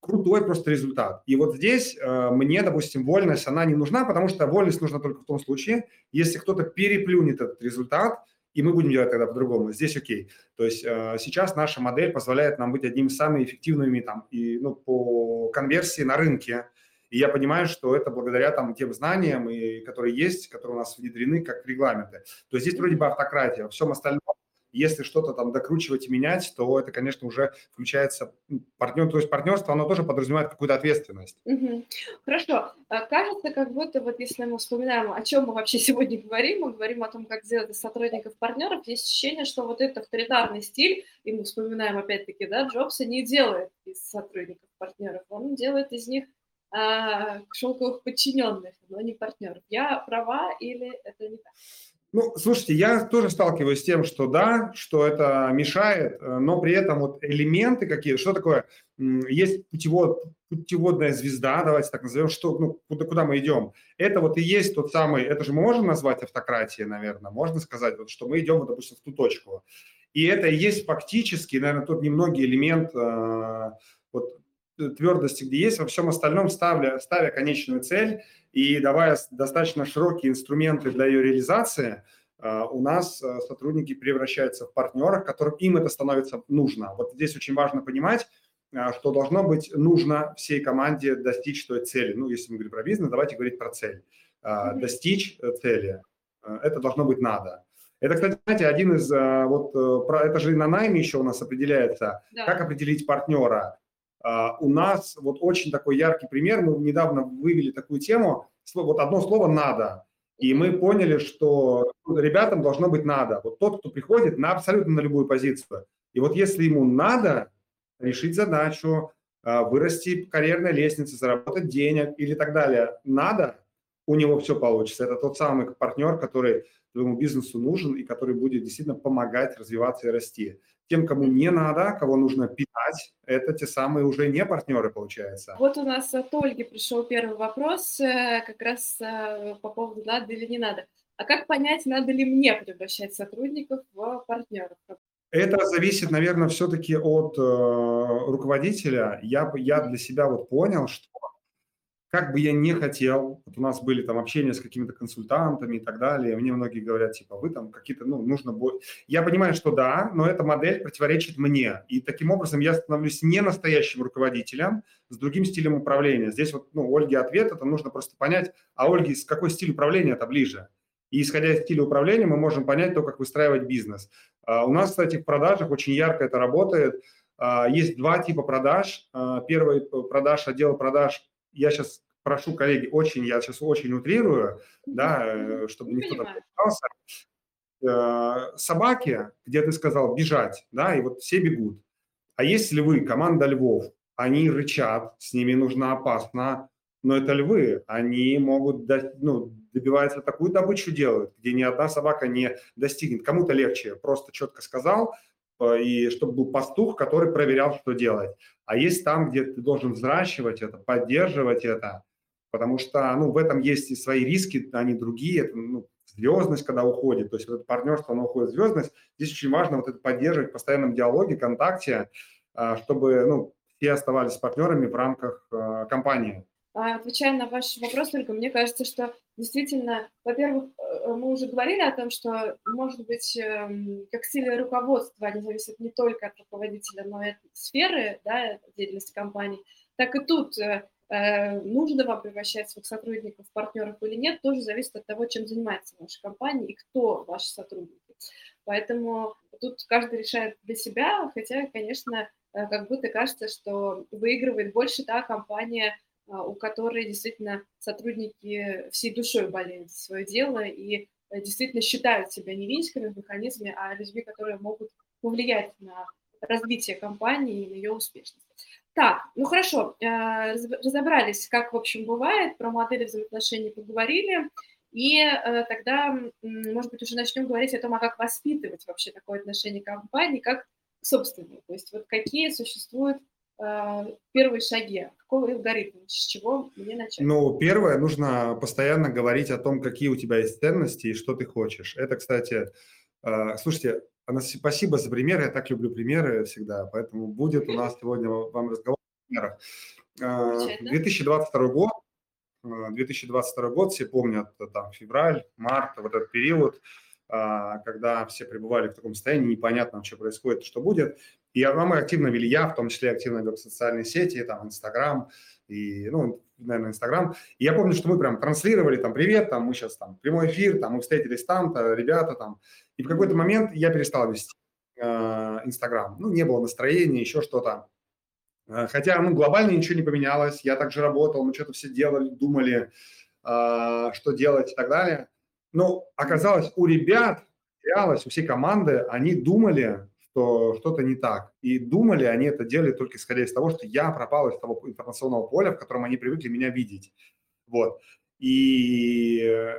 крутой 0.00 0.44
просто 0.44 0.70
результат. 0.70 1.22
И 1.26 1.36
вот 1.36 1.56
здесь 1.56 1.96
э, 1.96 2.30
мне, 2.30 2.62
допустим, 2.62 3.04
вольность, 3.04 3.48
она 3.48 3.64
не 3.64 3.74
нужна, 3.74 4.04
потому 4.04 4.28
что 4.28 4.46
вольность 4.46 4.80
нужна 4.80 4.98
только 4.98 5.22
в 5.22 5.24
том 5.24 5.40
случае, 5.40 5.88
если 6.12 6.38
кто-то 6.38 6.62
переплюнет 6.64 7.40
этот 7.40 7.62
результат– 7.62 8.18
и 8.54 8.62
мы 8.62 8.72
будем 8.72 8.90
делать 8.90 9.10
тогда 9.10 9.26
по-другому. 9.26 9.72
Здесь 9.72 9.96
окей. 9.96 10.30
То 10.56 10.64
есть 10.64 10.84
э, 10.84 11.16
сейчас 11.18 11.56
наша 11.56 11.80
модель 11.80 12.12
позволяет 12.12 12.58
нам 12.58 12.72
быть 12.72 12.84
одним 12.84 13.08
из 13.08 13.16
самых 13.16 13.42
эффективными 13.42 14.00
там, 14.00 14.26
и, 14.30 14.58
ну, 14.58 14.74
по 14.74 15.48
конверсии 15.48 16.02
на 16.02 16.16
рынке. 16.16 16.68
И 17.10 17.18
я 17.18 17.28
понимаю, 17.28 17.66
что 17.66 17.94
это 17.94 18.10
благодаря 18.10 18.52
там, 18.52 18.74
тем 18.74 18.92
знаниям, 18.94 19.50
и, 19.50 19.80
которые 19.80 20.16
есть, 20.16 20.48
которые 20.48 20.76
у 20.76 20.78
нас 20.78 20.96
внедрены 20.98 21.42
как 21.42 21.66
регламенты. 21.66 22.22
То 22.48 22.56
есть 22.56 22.66
здесь 22.66 22.78
вроде 22.78 22.96
бы 22.96 23.06
автократия. 23.06 23.64
Во 23.64 23.70
всем 23.70 23.90
остальном 23.90 24.20
если 24.74 25.02
что-то 25.02 25.32
там 25.32 25.52
докручивать 25.52 26.06
и 26.06 26.10
менять, 26.10 26.52
то 26.56 26.78
это, 26.78 26.92
конечно, 26.92 27.26
уже 27.26 27.52
включается 27.72 28.34
партнер. 28.76 29.10
То 29.10 29.18
есть 29.18 29.30
партнерство, 29.30 29.72
оно 29.72 29.86
тоже 29.86 30.02
подразумевает 30.02 30.50
какую-то 30.50 30.74
ответственность. 30.74 31.38
Угу. 31.44 31.84
Хорошо. 32.24 32.72
А 32.88 33.06
кажется, 33.06 33.50
как 33.50 33.72
будто 33.72 34.00
вот 34.00 34.20
если 34.20 34.44
мы 34.44 34.58
вспоминаем, 34.58 35.12
о 35.12 35.22
чем 35.22 35.44
мы 35.46 35.54
вообще 35.54 35.78
сегодня 35.78 36.20
говорим, 36.20 36.60
мы 36.60 36.72
говорим 36.72 37.02
о 37.04 37.10
том, 37.10 37.24
как 37.24 37.44
сделать 37.44 37.70
из 37.70 37.80
сотрудников 37.80 38.36
партнеров, 38.38 38.86
есть 38.86 39.04
ощущение, 39.04 39.44
что 39.44 39.66
вот 39.66 39.80
этот 39.80 40.04
авторитарный 40.04 40.62
стиль, 40.62 41.04
и 41.24 41.32
мы 41.32 41.44
вспоминаем 41.44 41.98
опять-таки, 41.98 42.46
да, 42.46 42.62
Джобса 42.62 43.04
не 43.04 43.24
делает 43.24 43.70
из 43.84 44.00
сотрудников 44.00 44.68
партнеров, 44.78 45.22
он 45.28 45.54
делает 45.54 45.92
из 45.92 46.06
них 46.08 46.24
а, 46.70 47.42
шелковых 47.52 48.02
подчиненных, 48.02 48.74
но 48.88 49.00
не 49.00 49.14
партнеров. 49.14 49.62
Я 49.68 49.98
права 49.98 50.52
или 50.58 50.92
это 51.04 51.28
не 51.28 51.36
так? 51.36 51.52
Ну, 52.14 52.32
слушайте, 52.36 52.74
я 52.74 53.04
тоже 53.04 53.28
сталкиваюсь 53.28 53.80
с 53.80 53.82
тем, 53.82 54.04
что 54.04 54.28
да, 54.28 54.70
что 54.76 55.04
это 55.04 55.50
мешает, 55.52 56.22
э, 56.22 56.38
но 56.38 56.60
при 56.60 56.72
этом 56.72 57.00
вот 57.00 57.18
элементы 57.24 57.88
какие, 57.88 58.14
что 58.14 58.32
такое, 58.32 58.66
есть 58.96 59.68
путевод, 59.68 60.22
путеводная 60.48 61.12
звезда, 61.12 61.64
давайте 61.64 61.90
так 61.90 62.04
назовем, 62.04 62.28
что, 62.28 62.56
ну, 62.56 62.80
куда, 62.86 63.04
куда 63.04 63.24
мы 63.24 63.38
идем. 63.38 63.72
Это 63.98 64.20
вот 64.20 64.38
и 64.38 64.42
есть 64.42 64.76
тот 64.76 64.92
самый, 64.92 65.24
это 65.24 65.42
же 65.42 65.52
мы 65.52 65.62
можем 65.62 65.88
назвать 65.88 66.22
автократией, 66.22 66.86
наверное, 66.86 67.32
можно 67.32 67.58
сказать, 67.58 67.98
вот, 67.98 68.08
что 68.10 68.28
мы 68.28 68.38
идем, 68.38 68.58
вот, 68.60 68.68
допустим, 68.68 68.96
в 68.96 69.00
ту 69.00 69.10
точку. 69.10 69.64
И 70.12 70.24
это 70.26 70.46
и 70.46 70.54
есть 70.54 70.86
фактически, 70.86 71.56
наверное, 71.56 71.84
тот 71.84 72.00
немногий 72.00 72.44
элемент 72.44 72.94
э, 72.94 73.70
вот, 74.12 74.38
твердости, 74.76 75.42
где 75.42 75.58
есть, 75.58 75.80
во 75.80 75.86
всем 75.86 76.08
остальном 76.08 76.48
ставля, 76.48 77.00
ставя 77.00 77.32
конечную 77.32 77.80
цель, 77.80 78.22
и 78.54 78.78
давая 78.78 79.18
достаточно 79.32 79.84
широкие 79.84 80.30
инструменты 80.30 80.90
для 80.92 81.06
ее 81.06 81.22
реализации, 81.22 82.04
а, 82.38 82.66
у 82.66 82.80
нас 82.80 83.20
а, 83.20 83.40
сотрудники 83.40 83.94
превращаются 83.94 84.66
в 84.66 84.72
партнеров, 84.72 85.24
которым 85.24 85.54
им 85.56 85.76
это 85.76 85.88
становится 85.88 86.42
нужно. 86.46 86.94
Вот 86.94 87.12
здесь 87.14 87.34
очень 87.34 87.54
важно 87.54 87.82
понимать, 87.82 88.28
а, 88.72 88.92
что 88.92 89.12
должно 89.12 89.42
быть 89.42 89.72
нужно 89.74 90.34
всей 90.36 90.60
команде 90.60 91.16
достичь 91.16 91.66
той 91.66 91.84
цели. 91.84 92.12
Ну, 92.14 92.28
если 92.28 92.52
мы 92.52 92.58
говорим 92.58 92.70
про 92.70 92.84
бизнес, 92.84 93.10
давайте 93.10 93.34
говорить 93.34 93.58
про 93.58 93.70
цель. 93.70 94.04
Достичь 94.42 95.38
э, 95.40 95.52
цели. 95.62 96.02
Это 96.42 96.78
должно 96.78 97.06
быть 97.06 97.18
надо. 97.18 97.64
Это, 98.00 98.14
кстати, 98.16 98.38
знаете, 98.44 98.66
один 98.66 98.94
из, 98.94 99.08
вот, 99.08 99.74
э, 99.74 100.06
про, 100.06 100.26
это 100.26 100.38
же 100.38 100.52
и 100.52 100.54
на 100.54 100.66
найме 100.68 101.00
еще 101.00 101.16
у 101.16 101.22
нас 101.22 101.40
определяется, 101.40 102.22
да. 102.34 102.44
как 102.44 102.60
определить 102.60 103.06
партнера. 103.06 103.78
А, 104.24 104.56
у 104.58 104.70
нас 104.70 105.16
вот 105.20 105.36
очень 105.40 105.70
такой 105.70 105.98
яркий 105.98 106.26
пример, 106.26 106.62
мы 106.62 106.78
недавно 106.78 107.22
вывели 107.22 107.70
такую 107.70 108.00
тему, 108.00 108.48
вот 108.74 108.98
одно 108.98 109.20
слово 109.20 109.48
«надо», 109.48 110.06
и 110.38 110.54
мы 110.54 110.72
поняли, 110.72 111.18
что 111.18 111.92
ребятам 112.08 112.62
должно 112.62 112.88
быть 112.88 113.04
надо. 113.04 113.40
Вот 113.44 113.58
тот, 113.58 113.78
кто 113.78 113.90
приходит 113.90 114.38
на 114.38 114.52
абсолютно 114.52 114.94
на 114.94 115.00
любую 115.00 115.26
позицию. 115.26 115.84
И 116.14 116.20
вот 116.20 116.34
если 116.34 116.64
ему 116.64 116.84
надо 116.84 117.50
решить 118.00 118.34
задачу, 118.34 119.12
а, 119.42 119.62
вырасти 119.62 120.24
карьерной 120.24 120.72
лестнице, 120.72 121.16
заработать 121.16 121.68
денег 121.68 122.14
или 122.16 122.34
так 122.34 122.54
далее, 122.54 122.98
надо, 123.04 123.60
у 124.06 124.14
него 124.14 124.40
все 124.40 124.58
получится. 124.58 125.04
Это 125.04 125.16
тот 125.16 125.36
самый 125.36 125.70
партнер, 125.70 126.18
который 126.18 126.64
твоему 126.92 127.16
бизнесу 127.16 127.58
нужен 127.58 127.94
и 127.94 128.04
который 128.04 128.34
будет 128.34 128.62
действительно 128.62 128.96
помогать 128.96 129.58
развиваться 129.58 130.08
и 130.08 130.10
расти. 130.10 130.60
Тем, 130.88 131.06
кому 131.06 131.24
не 131.24 131.50
надо, 131.50 131.96
кого 131.98 132.16
нужно 132.16 132.46
питать, 132.46 133.14
это 133.26 133.54
те 133.54 133.66
самые 133.66 134.04
уже 134.04 134.28
не 134.28 134.44
партнеры, 134.44 134.90
получается. 134.90 135.56
Вот 135.58 135.78
у 135.78 135.82
нас 135.82 136.12
от 136.12 136.32
Ольги 136.34 136.62
пришел 136.62 137.04
первый 137.04 137.36
вопрос, 137.36 137.98
э, 138.00 138.42
как 138.46 138.60
раз 138.60 139.00
э, 139.00 139.54
по 139.62 139.70
поводу 139.70 140.02
надо 140.04 140.32
или 140.32 140.46
не 140.46 140.58
надо. 140.58 140.84
А 141.16 141.24
как 141.24 141.46
понять, 141.46 141.86
надо 141.86 142.12
ли 142.12 142.24
мне 142.24 142.54
превращать 142.54 143.14
сотрудников 143.14 143.80
в 143.94 144.24
партнеров? 144.26 144.76
Это 145.30 145.64
зависит, 145.66 146.10
наверное, 146.10 146.48
все-таки 146.48 146.96
от 146.96 147.38
э, 147.38 147.40
руководителя. 147.40 149.18
Я, 149.22 149.50
я 149.56 149.80
для 149.80 149.98
себя 149.98 150.28
вот 150.28 150.48
понял, 150.48 150.86
что 150.86 151.08
как 152.14 152.32
бы 152.32 152.38
я 152.38 152.52
не 152.52 152.72
хотел, 152.74 153.42
вот 153.44 153.58
у 153.58 153.60
нас 153.60 153.82
были 153.82 154.02
там 154.02 154.18
общения 154.18 154.54
с 154.54 154.60
какими-то 154.60 154.92
консультантами 154.92 155.78
и 155.78 155.80
так 155.80 155.98
далее, 155.98 156.36
мне 156.36 156.52
многие 156.52 156.78
говорят, 156.78 157.14
типа, 157.14 157.36
вы 157.36 157.50
там 157.50 157.72
какие-то, 157.72 158.04
ну, 158.04 158.22
нужно... 158.22 158.56
Я 159.08 159.24
понимаю, 159.24 159.52
что 159.52 159.72
да, 159.72 160.12
но 160.14 160.24
эта 160.24 160.44
модель 160.44 160.80
противоречит 160.80 161.38
мне, 161.38 161.82
и 161.88 162.00
таким 162.00 162.30
образом 162.30 162.60
я 162.60 162.74
становлюсь 162.74 163.24
не 163.24 163.40
настоящим 163.40 164.04
руководителем 164.04 164.84
с 165.08 165.18
другим 165.18 165.44
стилем 165.44 165.74
управления. 165.74 166.30
Здесь 166.30 166.52
вот, 166.52 166.68
ну, 166.72 166.88
Ольге 166.96 167.18
ответ, 167.18 167.50
это 167.50 167.64
нужно 167.64 167.90
просто 167.90 168.14
понять, 168.16 168.52
а 168.76 168.86
Ольге 168.86 169.16
с 169.16 169.24
какой 169.24 169.50
стиль 169.50 169.72
управления 169.72 170.12
это 170.12 170.26
ближе? 170.26 170.68
И 171.10 171.20
исходя 171.20 171.52
из 171.52 171.62
стиля 171.62 171.82
управления 171.82 172.26
мы 172.26 172.36
можем 172.36 172.64
понять 172.64 172.94
то, 172.94 173.02
как 173.02 173.18
выстраивать 173.18 173.64
бизнес. 173.64 174.08
А, 174.46 174.64
у 174.66 174.72
нас, 174.72 174.90
кстати, 174.90 175.16
в 175.16 175.24
продажах 175.24 175.72
очень 175.72 175.94
ярко 175.94 176.22
это 176.22 176.38
работает. 176.38 177.02
А, 177.38 177.68
есть 177.68 177.96
два 177.96 178.18
типа 178.18 178.42
продаж. 178.42 179.08
А, 179.12 179.40
первый 179.40 179.80
продаж, 179.80 180.46
отдел 180.46 180.76
продаж, 180.76 181.20
я 181.54 181.70
сейчас 181.70 182.03
прошу, 182.24 182.54
коллеги, 182.54 182.88
очень, 182.90 183.24
я 183.24 183.40
сейчас 183.40 183.62
очень 183.62 183.92
утрирую, 183.92 184.60
да, 184.86 185.24
э, 185.24 185.68
чтобы 185.68 185.92
никто 185.92 186.16
там 186.16 186.34
не. 186.34 186.42
Э, 187.86 188.56
собаки, 188.56 189.30
где 189.46 189.62
ты 189.62 189.70
сказал 189.70 190.14
бежать, 190.14 190.66
да, 190.72 190.96
и 190.96 191.02
вот 191.02 191.20
все 191.20 191.38
бегут. 191.38 191.80
А 192.36 192.42
если 192.42 192.80
вы 192.80 193.02
команда 193.02 193.46
львов, 193.46 193.84
они 194.16 194.50
рычат, 194.50 195.14
с 195.18 195.34
ними 195.34 195.52
нужно 195.52 195.92
опасно, 195.92 196.70
но 197.02 197.16
это 197.16 197.34
львы, 197.34 197.84
они 197.86 198.38
могут 198.38 198.88
ну, 199.20 199.52
добиваются 199.74 200.22
такую 200.22 200.50
добычу 200.50 200.92
делают, 200.92 201.34
где 201.38 201.52
ни 201.52 201.62
одна 201.62 201.88
собака 201.88 202.26
не 202.26 202.56
достигнет. 202.74 203.22
Кому-то 203.24 203.52
легче, 203.52 203.96
просто 203.96 204.32
четко 204.32 204.62
сказал, 204.62 205.14
э, 205.60 205.82
и 205.82 206.10
чтобы 206.10 206.32
был 206.32 206.46
пастух, 206.46 206.96
который 206.96 207.32
проверял, 207.32 207.74
что 207.74 207.92
делать. 207.92 208.30
А 208.64 208.78
есть 208.78 209.04
там, 209.04 209.30
где 209.30 209.44
ты 209.44 209.60
должен 209.60 209.92
взращивать 209.92 210.62
это, 210.62 210.78
поддерживать 210.78 211.66
это, 211.66 212.02
потому 212.54 212.78
что 212.78 213.12
ну, 213.16 213.32
в 213.32 213.36
этом 213.36 213.62
есть 213.62 213.90
и 213.90 213.96
свои 213.96 214.24
риски, 214.24 214.70
они 214.74 214.94
другие, 214.94 215.46
это, 215.46 215.56
ну, 215.56 215.88
звездность, 216.04 216.64
когда 216.64 216.84
уходит, 216.84 217.30
то 217.30 217.36
есть 217.36 217.48
вот 217.48 217.56
это 217.56 217.64
партнерство, 217.64 218.14
оно 218.14 218.26
уходит 218.26 218.50
в 218.50 218.52
звездность. 218.52 218.92
Здесь 219.18 219.32
очень 219.32 219.50
важно 219.50 219.78
вот 219.78 219.88
это 219.88 219.98
поддерживать 219.98 220.50
в 220.50 220.52
постоянном 220.52 220.94
диалоге, 220.94 221.34
контакте, 221.34 222.10
а, 222.54 222.76
чтобы 222.76 223.26
ну, 223.26 223.54
все 223.76 223.90
оставались 223.90 224.36
партнерами 224.36 224.86
в 224.86 224.94
рамках 224.94 225.48
э, 225.50 225.86
компании. 225.90 226.46
А, 226.74 226.94
отвечая 226.94 227.32
на 227.32 227.48
ваш 227.48 227.76
вопрос, 227.78 228.10
только 228.10 228.32
мне 228.32 228.52
кажется, 228.52 228.84
что 228.84 229.12
действительно, 229.36 230.08
во-первых, 230.24 230.66
э, 230.78 231.08
мы 231.08 231.32
уже 231.32 231.48
говорили 231.48 231.80
о 231.80 231.90
том, 231.90 232.10
что, 232.10 232.56
может 232.68 233.04
быть, 233.04 233.36
эм, 233.36 234.06
как 234.12 234.22
стиль 234.22 234.48
руководства, 234.56 235.26
они 235.26 235.42
зависят 235.42 235.80
не 235.80 235.90
только 235.90 236.28
от 236.28 236.38
руководителя, 236.38 237.02
но 237.04 237.20
и 237.20 237.30
от 237.30 237.36
сферы 237.52 238.20
да, 238.24 238.60
деятельности 238.76 239.12
компании, 239.12 239.58
так 239.96 240.14
и 240.14 240.24
тут 240.24 240.56
Э, 240.58 240.82
нужно 241.10 242.04
вам 242.04 242.22
превращать 242.22 242.70
своих 242.70 242.86
сотрудников 242.86 243.46
в 243.46 243.52
партнеров 243.52 243.96
или 244.02 244.14
нет, 244.14 244.40
тоже 244.42 244.62
зависит 244.62 244.96
от 244.96 245.06
того, 245.06 245.26
чем 245.26 245.46
занимается 245.46 245.94
ваша 245.98 246.20
компания 246.22 246.66
и 246.66 246.74
кто 246.74 247.24
ваши 247.24 247.48
сотрудники. 247.48 248.00
Поэтому 248.64 249.34
тут 249.60 249.82
каждый 249.88 250.20
решает 250.20 250.56
для 250.62 250.74
себя, 250.74 251.30
хотя, 251.34 251.66
конечно, 251.66 252.28
э, 252.54 252.66
как 252.68 252.88
будто 252.88 253.08
кажется, 253.08 253.48
что 253.48 254.06
выигрывает 254.10 254.72
больше 254.72 255.04
та 255.04 255.22
компания, 255.22 255.96
э, 256.28 256.32
у 256.32 256.54
которой 256.54 257.04
действительно 257.04 257.62
сотрудники 257.78 258.88
всей 258.90 259.14
душой 259.14 259.48
болеют 259.48 259.90
за 259.90 259.98
свое 259.98 260.24
дело 260.24 260.64
и 260.64 261.08
действительно 261.30 261.82
считают 261.82 262.32
себя 262.32 262.54
не 262.54 262.66
винтиками 262.66 263.08
в 263.08 263.16
механизме, 263.16 263.74
а 263.76 263.94
людьми, 263.94 264.22
которые 264.22 264.56
могут 264.58 264.90
повлиять 265.20 265.72
на 265.80 266.06
развитие 266.40 266.96
компании 266.96 267.64
и 267.64 267.70
на 267.70 267.74
ее 267.74 267.92
успешность. 267.92 268.66
Так, 268.94 269.22
ну 269.34 269.44
хорошо, 269.44 269.96
э, 270.00 270.52
разобрались, 270.84 271.48
как, 271.48 271.72
в 271.72 271.76
общем, 271.76 272.04
бывает, 272.04 272.56
про 272.58 272.70
модели 272.70 273.04
взаимоотношений 273.04 273.70
поговорили, 273.70 274.48
и 274.92 275.18
э, 275.18 275.64
тогда, 275.68 276.16
может 276.42 276.92
быть, 276.92 277.02
уже 277.02 277.16
начнем 277.16 277.46
говорить 277.48 277.74
о 277.74 277.80
том, 277.80 277.92
а 277.94 277.98
как 277.98 278.16
воспитывать 278.20 278.86
вообще 278.86 279.10
такое 279.10 279.40
отношение 279.40 279.82
к 279.82 279.86
компании, 279.86 280.38
как 280.38 280.62
к 280.62 280.66
собственному. 281.04 281.60
То 281.66 281.72
есть 281.72 281.92
вот 281.92 282.04
какие 282.06 282.50
существуют 282.50 283.18
э, 283.60 284.16
первые 284.30 284.60
шаги, 284.60 285.08
какой 285.16 285.54
алгоритм, 285.54 285.98
с 286.06 286.26
чего 286.26 286.70
мне 286.76 286.94
начать? 286.94 287.26
Ну, 287.26 287.58
первое, 287.58 287.98
нужно 287.98 288.56
постоянно 288.60 289.08
говорить 289.08 289.50
о 289.50 289.58
том, 289.58 289.82
какие 289.82 290.08
у 290.08 290.16
тебя 290.16 290.38
есть 290.38 290.60
ценности 290.60 291.08
и 291.08 291.14
что 291.14 291.34
ты 291.34 291.46
хочешь. 291.46 291.96
Это, 291.96 292.14
кстати, 292.14 292.66
слушайте, 293.58 294.02
Анастасия, 294.26 294.58
спасибо 294.58 294.98
за 294.98 295.10
примеры. 295.10 295.44
Я 295.44 295.50
так 295.50 295.70
люблю 295.70 295.90
примеры 295.90 296.44
всегда. 296.44 296.86
Поэтому 296.86 297.26
будет 297.28 297.68
у 297.68 297.72
нас 297.72 297.96
сегодня 298.00 298.28
вам 298.28 298.70
разговор 298.70 298.98
о 298.98 299.28
примерах. 299.28 299.58
2022 300.80 301.68
год. 301.68 301.90
2022 302.62 303.68
год, 303.70 303.92
все 303.92 304.06
помнят, 304.06 304.56
там, 304.72 304.90
февраль, 304.92 305.44
март, 305.58 305.98
вот 305.98 306.14
этот 306.14 306.30
период, 306.30 306.80
а, 307.28 307.78
когда 307.80 308.24
все 308.26 308.46
пребывали 308.46 308.88
в 308.88 308.94
таком 308.94 309.14
состоянии, 309.14 309.52
непонятно, 309.52 310.02
что 310.02 310.16
происходит, 310.16 310.64
что 310.64 310.80
будет. 310.80 311.18
И 311.52 311.64
мы 311.64 311.98
активно 311.98 312.28
вели, 312.28 312.48
я 312.48 312.68
в 312.68 312.74
том 312.74 312.88
числе 312.88 313.10
активно 313.10 313.40
вел 313.40 313.56
социальные 313.56 314.04
сети, 314.04 314.42
там, 314.44 314.66
Инстаграм, 314.66 315.28
и, 315.68 316.08
ну, 316.10 316.42
наверное, 316.58 316.90
Инстаграм. 316.90 317.34
И 317.58 317.64
я 317.64 317.72
помню, 317.72 317.94
что 317.94 318.08
мы 318.08 318.18
прям 318.18 318.40
транслировали, 318.40 318.96
там, 318.96 319.12
привет, 319.12 319.50
там, 319.50 319.64
мы 319.64 319.74
сейчас, 319.74 319.96
там, 319.96 320.16
прямой 320.16 320.48
эфир, 320.48 320.78
там, 320.78 320.94
мы 320.94 321.00
встретились 321.00 321.44
там-то, 321.44 321.94
ребята, 321.94 322.34
там, 322.34 322.60
и 322.96 323.02
в 323.02 323.08
какой-то 323.08 323.34
момент 323.34 323.72
я 323.74 323.90
перестал 323.90 324.30
вести 324.30 324.54
э, 324.96 325.60
Инстаграм. 325.64 326.16
Ну, 326.18 326.30
не 326.30 326.44
было 326.44 326.60
настроения, 326.60 327.20
еще 327.20 327.42
что-то. 327.42 327.88
Э, 328.68 328.86
хотя, 328.88 329.20
ну, 329.20 329.34
глобально 329.34 329.72
ничего 329.72 329.96
не 329.96 330.02
поменялось. 330.02 330.64
Я 330.64 330.76
также 330.76 331.00
работал, 331.00 331.44
мы 331.44 331.54
что-то 331.54 331.72
все 331.72 331.88
делали, 331.88 332.28
думали, 332.30 332.90
э, 333.44 334.10
что 334.12 334.32
делать 334.32 334.72
и 334.72 334.74
так 334.74 334.88
далее. 334.88 335.28
Но 335.72 336.04
оказалось, 336.16 336.72
у 336.76 336.86
ребят, 336.86 337.44
у 337.96 338.30
всей 338.30 338.46
команды, 338.46 339.00
они 339.10 339.34
думали, 339.34 340.08
что 340.34 340.74
что-то 340.74 341.02
не 341.02 341.14
так. 341.14 341.52
И 341.62 341.78
думали, 341.78 342.24
они 342.24 342.46
это 342.46 342.64
делали 342.64 342.90
только 342.90 343.16
исходя 343.16 343.44
из 343.44 343.52
того, 343.52 343.70
что 343.70 343.86
я 343.86 344.10
пропал 344.10 344.48
из 344.48 344.58
того 344.58 344.82
информационного 344.84 345.46
поля, 345.46 345.70
в 345.70 345.78
котором 345.78 346.04
они 346.04 346.16
привыкли 346.16 346.48
меня 346.48 346.70
видеть. 346.70 347.12
Вот. 347.68 348.00
И, 348.40 349.76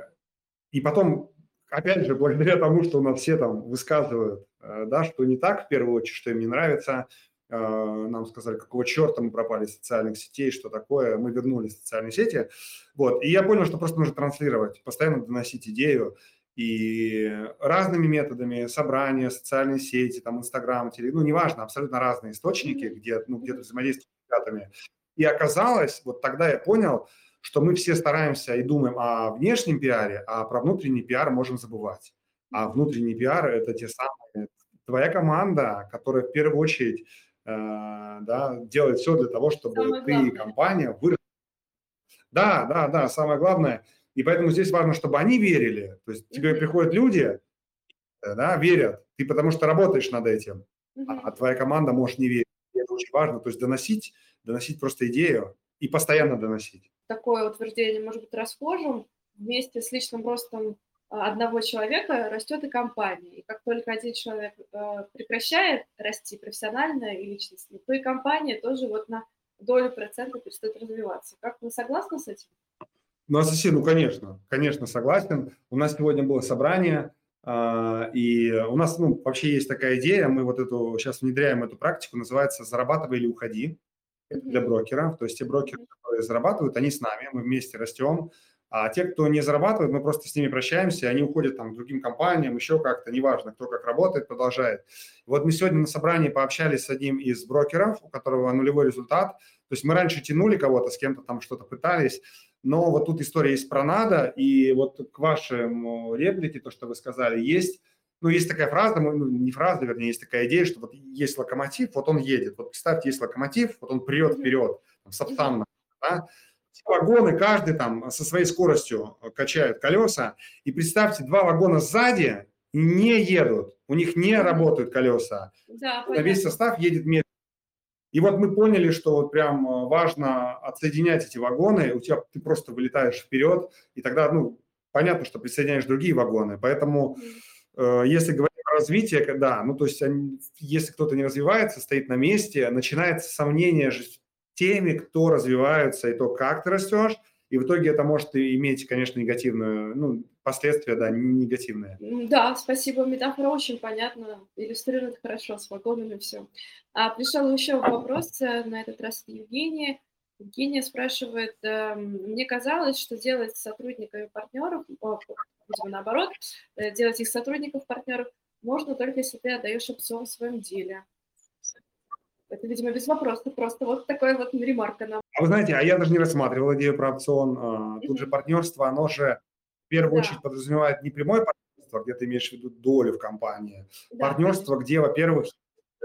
и 0.72 0.80
потом 0.80 1.30
опять 1.70 2.06
же, 2.06 2.14
благодаря 2.14 2.56
тому, 2.56 2.84
что 2.84 2.98
у 2.98 3.02
нас 3.02 3.20
все 3.20 3.36
там 3.36 3.62
высказывают, 3.68 4.46
э, 4.60 4.86
да, 4.86 5.04
что 5.04 5.24
не 5.24 5.36
так 5.36 5.66
в 5.66 5.68
первую 5.68 5.94
очередь, 5.94 6.16
что 6.16 6.30
им 6.30 6.38
не 6.38 6.46
нравится, 6.46 7.06
э, 7.50 7.56
нам 7.56 8.24
сказали, 8.24 8.56
какого 8.56 8.84
черта 8.84 9.20
мы 9.20 9.30
пропали 9.30 9.66
из 9.66 9.74
социальных 9.74 10.16
сетей, 10.16 10.50
что 10.50 10.70
такое, 10.70 11.18
мы 11.18 11.32
вернулись 11.32 11.74
в 11.74 11.80
социальные 11.80 12.12
сети. 12.12 12.48
Вот, 12.94 13.22
и 13.22 13.28
я 13.30 13.42
понял, 13.42 13.66
что 13.66 13.76
просто 13.76 13.98
нужно 13.98 14.14
транслировать, 14.14 14.82
постоянно 14.84 15.24
доносить 15.24 15.68
идею, 15.68 16.16
и 16.56 17.30
разными 17.60 18.06
методами, 18.06 18.66
собрания, 18.66 19.30
социальные 19.30 19.78
сети, 19.78 20.20
там, 20.20 20.38
Инстаграм, 20.38 20.90
теле, 20.90 21.12
ну, 21.12 21.22
неважно, 21.22 21.62
абсолютно 21.62 22.00
разные 22.00 22.32
источники, 22.32 22.86
где, 22.86 23.22
ну, 23.28 23.38
где-то 23.38 23.60
взаимодействие 23.60 24.08
с 24.08 24.30
ребятами. 24.30 24.70
И 25.16 25.24
оказалось, 25.24 26.00
вот 26.04 26.22
тогда 26.22 26.48
я 26.48 26.58
понял, 26.58 27.08
что 27.42 27.60
мы 27.60 27.74
все 27.74 27.94
стараемся 27.94 28.56
и 28.56 28.62
думаем 28.62 28.98
о 28.98 29.32
внешнем 29.32 29.78
пиаре, 29.78 30.24
а 30.26 30.44
про 30.44 30.60
внутренний 30.60 31.02
пиар 31.02 31.30
можем 31.30 31.58
забывать. 31.58 32.14
А 32.50 32.68
внутренний 32.68 33.14
пиар– 33.14 33.46
это 33.48 33.74
те 33.74 33.88
самые, 33.88 34.48
твоя 34.86 35.10
команда, 35.10 35.88
которая 35.92 36.24
в 36.24 36.32
первую 36.32 36.58
очередь 36.58 37.06
э, 37.44 38.18
да, 38.22 38.56
делает 38.62 38.98
все 38.98 39.14
для 39.16 39.28
того, 39.28 39.50
чтобы 39.50 39.74
самое 39.74 40.02
ты 40.02 40.12
главное. 40.12 40.30
и 40.30 40.34
компания 40.34 40.90
выросла. 41.00 41.16
Да, 42.30 42.64
да, 42.64 42.88
да, 42.88 43.08
самое 43.08 43.38
главное. 43.38 43.84
И 44.16 44.24
поэтому 44.24 44.50
здесь 44.50 44.72
важно, 44.72 44.92
чтобы 44.92 45.18
они 45.18 45.38
верили. 45.38 46.00
То 46.04 46.10
есть 46.10 46.28
тебе 46.30 46.54
приходят 46.54 46.92
люди, 46.92 47.38
э, 48.22 48.34
да, 48.34 48.56
верят, 48.56 49.04
ты 49.16 49.24
потому 49.24 49.52
что 49.52 49.66
работаешь 49.66 50.10
над 50.10 50.26
этим, 50.26 50.64
а 51.06 51.30
твоя 51.30 51.54
команда 51.54 51.92
может 51.92 52.18
не 52.18 52.26
верить. 52.28 52.46
И 52.74 52.80
это 52.80 52.92
очень 52.92 53.12
важно. 53.12 53.38
То 53.38 53.50
есть 53.50 53.60
доносить, 53.60 54.12
доносить 54.42 54.80
просто 54.80 55.06
идею 55.06 55.56
и 55.78 55.86
постоянно 55.86 56.36
доносить 56.36 56.90
такое 57.06 57.48
утверждение 57.48 58.02
может 58.02 58.22
быть 58.22 58.34
расхожим, 58.34 59.06
вместе 59.36 59.82
с 59.82 59.92
личным 59.92 60.24
ростом 60.24 60.76
а, 61.08 61.30
одного 61.30 61.60
человека 61.60 62.28
растет 62.30 62.64
и 62.64 62.68
компания. 62.68 63.36
И 63.36 63.42
как 63.42 63.62
только 63.64 63.92
один 63.92 64.14
человек 64.14 64.54
э, 64.72 65.04
прекращает 65.12 65.84
расти 65.98 66.38
профессионально 66.38 67.14
и 67.14 67.26
личностно, 67.26 67.78
то 67.78 67.92
и 67.92 68.00
компания 68.00 68.58
тоже 68.60 68.88
вот 68.88 69.08
на 69.08 69.24
долю 69.58 69.90
процента 69.90 70.38
перестает 70.38 70.76
развиваться. 70.76 71.36
Как 71.40 71.58
вы 71.60 71.70
согласны 71.70 72.18
с 72.18 72.28
этим? 72.28 72.48
Ну, 73.28 73.38
Ассоси, 73.38 73.68
ну, 73.68 73.82
конечно, 73.82 74.40
конечно, 74.48 74.86
согласен. 74.86 75.52
У 75.70 75.76
нас 75.76 75.96
сегодня 75.96 76.22
было 76.22 76.40
собрание, 76.40 77.12
а, 77.42 78.08
и 78.14 78.52
у 78.52 78.76
нас, 78.76 78.98
ну, 78.98 79.20
вообще 79.24 79.54
есть 79.54 79.68
такая 79.68 79.98
идея, 79.98 80.28
мы 80.28 80.44
вот 80.44 80.60
эту, 80.60 80.96
сейчас 80.98 81.22
внедряем 81.22 81.64
эту 81.64 81.76
практику, 81.76 82.16
называется 82.16 82.64
«Зарабатывай 82.64 83.18
или 83.18 83.26
уходи» 83.26 83.78
для 84.30 84.60
брокеров. 84.60 85.18
То 85.18 85.24
есть 85.24 85.38
те 85.38 85.44
брокеры, 85.44 85.86
которые 85.86 86.22
зарабатывают, 86.22 86.76
они 86.76 86.90
с 86.90 87.00
нами, 87.00 87.28
мы 87.32 87.42
вместе 87.42 87.78
растем, 87.78 88.30
А 88.68 88.88
те, 88.88 89.04
кто 89.04 89.28
не 89.28 89.42
зарабатывает, 89.42 89.92
мы 89.92 90.00
просто 90.00 90.28
с 90.28 90.34
ними 90.34 90.48
прощаемся, 90.48 91.08
они 91.08 91.22
уходят 91.22 91.56
там 91.56 91.72
к 91.72 91.76
другим 91.76 92.00
компаниям, 92.00 92.56
еще 92.56 92.80
как-то, 92.80 93.12
неважно, 93.12 93.52
кто 93.52 93.66
как 93.66 93.84
работает, 93.84 94.26
продолжает. 94.26 94.84
Вот 95.24 95.44
мы 95.44 95.52
сегодня 95.52 95.78
на 95.78 95.86
собрании 95.86 96.28
пообщались 96.28 96.84
с 96.84 96.90
одним 96.90 97.18
из 97.18 97.44
брокеров, 97.44 97.98
у 98.02 98.08
которого 98.08 98.52
нулевой 98.52 98.86
результат. 98.86 99.38
То 99.68 99.72
есть 99.72 99.84
мы 99.84 99.94
раньше 99.94 100.20
тянули 100.20 100.56
кого-то, 100.56 100.90
с 100.90 100.98
кем-то 100.98 101.22
там 101.22 101.40
что-то 101.40 101.64
пытались, 101.64 102.20
но 102.62 102.90
вот 102.90 103.06
тут 103.06 103.20
история 103.20 103.52
есть 103.52 103.68
про 103.68 103.84
надо, 103.84 104.26
и 104.36 104.72
вот 104.72 105.00
к 105.12 105.18
вашему 105.18 106.14
реплике, 106.14 106.60
то, 106.60 106.70
что 106.70 106.86
вы 106.86 106.94
сказали, 106.94 107.40
есть 107.40 107.80
ну, 108.22 108.30
есть 108.30 108.48
такая 108.48 108.68
фраза, 108.68 108.98
ну, 108.98 109.12
не 109.28 109.50
фраза, 109.50 109.84
вернее, 109.84 110.06
есть 110.06 110.20
такая 110.20 110.46
идея, 110.46 110.64
что 110.64 110.80
вот 110.80 110.94
есть 110.94 111.36
локомотив, 111.36 111.94
вот 111.94 112.08
он 112.08 112.16
едет. 112.16 112.56
Вот 112.56 112.70
представьте, 112.70 113.10
есть 113.10 113.20
локомотив, 113.20 113.76
вот 113.80 113.90
он 113.90 114.04
прет 114.04 114.38
вперед, 114.38 114.80
там, 115.02 115.12
саптанно, 115.12 115.64
да? 116.00 116.26
вагоны, 116.84 117.36
каждый 117.38 117.74
там 117.74 118.10
со 118.10 118.24
своей 118.24 118.44
скоростью 118.44 119.16
качает 119.34 119.80
колеса, 119.80 120.36
и 120.64 120.72
представьте, 120.72 121.24
два 121.24 121.44
вагона 121.44 121.80
сзади 121.80 122.46
не 122.72 123.20
едут, 123.22 123.74
у 123.88 123.94
них 123.94 124.16
не 124.16 124.36
работают 124.40 124.92
колеса, 124.92 125.52
да, 125.68 126.04
а 126.08 126.22
весь 126.22 126.42
состав 126.42 126.78
едет 126.78 127.04
медленно. 127.04 127.25
И 128.16 128.20
вот 128.20 128.38
мы 128.38 128.54
поняли, 128.54 128.92
что 128.92 129.14
вот 129.16 129.30
прям 129.30 129.68
э, 129.68 129.88
важно 129.88 130.54
отсоединять 130.60 131.26
эти 131.26 131.36
вагоны, 131.36 131.92
у 131.92 132.00
тебя 132.00 132.22
ты 132.32 132.40
просто 132.40 132.72
вылетаешь 132.72 133.18
вперед, 133.18 133.70
и 133.94 134.00
тогда, 134.00 134.32
ну, 134.32 134.58
понятно, 134.90 135.26
что 135.26 135.38
присоединяешь 135.38 135.84
другие 135.84 136.14
вагоны. 136.14 136.56
Поэтому, 136.56 137.18
э, 137.76 138.04
если 138.06 138.32
говорить 138.32 138.56
о 138.64 138.78
развитии, 138.78 139.22
да, 139.36 139.62
ну, 139.62 139.74
то 139.74 139.84
есть, 139.84 140.00
они, 140.00 140.40
если 140.56 140.94
кто-то 140.94 141.14
не 141.14 141.24
развивается, 141.24 141.78
стоит 141.78 142.08
на 142.08 142.14
месте, 142.14 142.70
начинается 142.70 143.28
сомнение 143.28 143.90
же 143.90 144.02
теми, 144.54 144.96
кто 144.96 145.28
развиваются, 145.28 146.08
и 146.08 146.16
то, 146.16 146.30
как 146.30 146.64
ты 146.64 146.70
растешь, 146.70 147.18
и 147.50 147.58
в 147.58 147.64
итоге 147.64 147.90
это 147.90 148.02
может 148.02 148.34
иметь, 148.34 148.86
конечно, 148.86 149.20
негативную, 149.20 149.94
ну, 149.94 150.24
последствия, 150.46 150.94
да, 150.94 151.10
негативные. 151.10 151.98
Да, 152.00 152.54
спасибо, 152.54 153.04
метафора 153.04 153.48
очень 153.48 153.78
понятно, 153.80 154.40
иллюстрирует 154.54 155.18
хорошо 155.20 155.58
с 155.58 155.68
вагонами 155.68 156.18
все. 156.18 156.46
А, 156.94 157.10
пришел 157.10 157.52
еще 157.52 157.80
вопрос, 157.80 158.40
э, 158.40 158.62
на 158.62 158.80
этот 158.80 159.00
раз 159.00 159.22
от 159.22 159.34
Евгения. 159.34 160.00
Евгения 160.38 160.84
спрашивает, 160.84 161.56
эм, 161.62 162.12
мне 162.30 162.46
казалось, 162.46 162.96
что 162.96 163.16
делать 163.16 163.56
сотрудниками 163.56 164.30
партнеров, 164.32 164.84
видимо, 164.88 165.18
наоборот, 165.86 166.30
э, 166.76 166.92
делать 166.92 167.20
их 167.20 167.26
сотрудников 167.28 167.84
партнеров 167.86 168.28
можно 168.62 168.94
только 168.94 169.20
если 169.20 169.38
ты 169.38 169.52
отдаешь 169.52 169.90
опцион 169.90 170.26
в 170.26 170.30
своем 170.30 170.60
деле. 170.60 171.04
Это, 172.48 172.68
видимо, 172.68 172.92
без 172.92 173.08
вопросов, 173.08 173.52
просто 173.56 173.84
вот 173.84 174.06
такая 174.06 174.38
вот 174.38 174.54
ремарка 174.54 175.06
нам. 175.08 175.20
А 175.36 175.40
вы 175.40 175.48
знаете, 175.48 175.74
а 175.74 175.82
я 175.82 175.98
даже 175.98 176.12
не 176.12 176.18
рассматривал 176.18 176.74
идею 176.76 176.96
про 176.96 177.10
опцион. 177.10 177.58
А, 177.58 178.00
тут 178.06 178.18
же 178.18 178.28
партнерство, 178.28 178.86
оно 178.86 179.08
же 179.08 179.40
в 179.86 179.88
первую 179.88 180.16
да. 180.16 180.18
очередь 180.20 180.42
подразумевает 180.42 181.02
не 181.02 181.10
прямое 181.10 181.44
партнерство, 181.44 182.02
где 182.02 182.14
ты 182.14 182.24
имеешь 182.24 182.48
в 182.50 182.52
виду 182.52 182.70
долю 182.70 183.12
в 183.12 183.18
компании. 183.18 183.88
Да, 184.10 184.28
партнерство, 184.28 184.74
конечно. 184.74 184.84
где, 184.84 185.00
во-первых, 185.00 185.46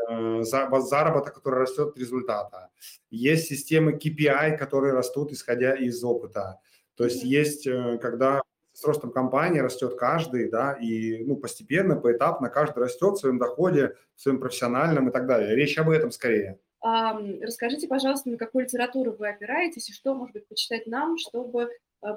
э, 0.10 0.44
заработок, 0.44 1.34
который 1.34 1.62
растет 1.62 1.90
от 1.90 1.98
результата. 1.98 2.70
Есть 3.10 3.48
системы 3.48 3.94
KPI, 3.94 4.58
которые 4.58 4.94
растут, 4.94 5.32
исходя 5.32 5.76
из 5.76 6.04
опыта. 6.04 6.60
То 6.96 7.06
есть 7.06 7.24
mm-hmm. 7.24 7.28
есть, 7.28 7.68
э, 7.68 7.98
когда 8.00 8.42
с 8.74 8.84
ростом 8.86 9.12
компании 9.12 9.60
растет 9.60 9.96
каждый, 9.96 10.50
да, 10.50 10.74
и 10.74 11.24
ну, 11.26 11.36
постепенно, 11.36 11.96
поэтапно 11.96 12.50
каждый 12.50 12.80
растет 12.80 13.16
в 13.16 13.20
своем 13.20 13.38
доходе, 13.38 13.96
в 14.16 14.22
своем 14.22 14.40
профессиональном 14.40 15.10
и 15.10 15.12
так 15.12 15.28
далее. 15.28 15.56
Речь 15.56 15.78
об 15.78 15.90
этом 15.90 16.12
скорее. 16.12 16.60
Расскажите, 16.84 17.88
пожалуйста, 17.88 18.30
на 18.30 18.38
какую 18.38 18.66
литературу 18.66 19.16
вы 19.18 19.30
опираетесь 19.30 19.90
и 19.90 19.94
что, 19.94 20.16
может 20.16 20.34
быть, 20.34 20.48
почитать 20.48 20.88
нам, 20.88 21.18
чтобы 21.18 21.70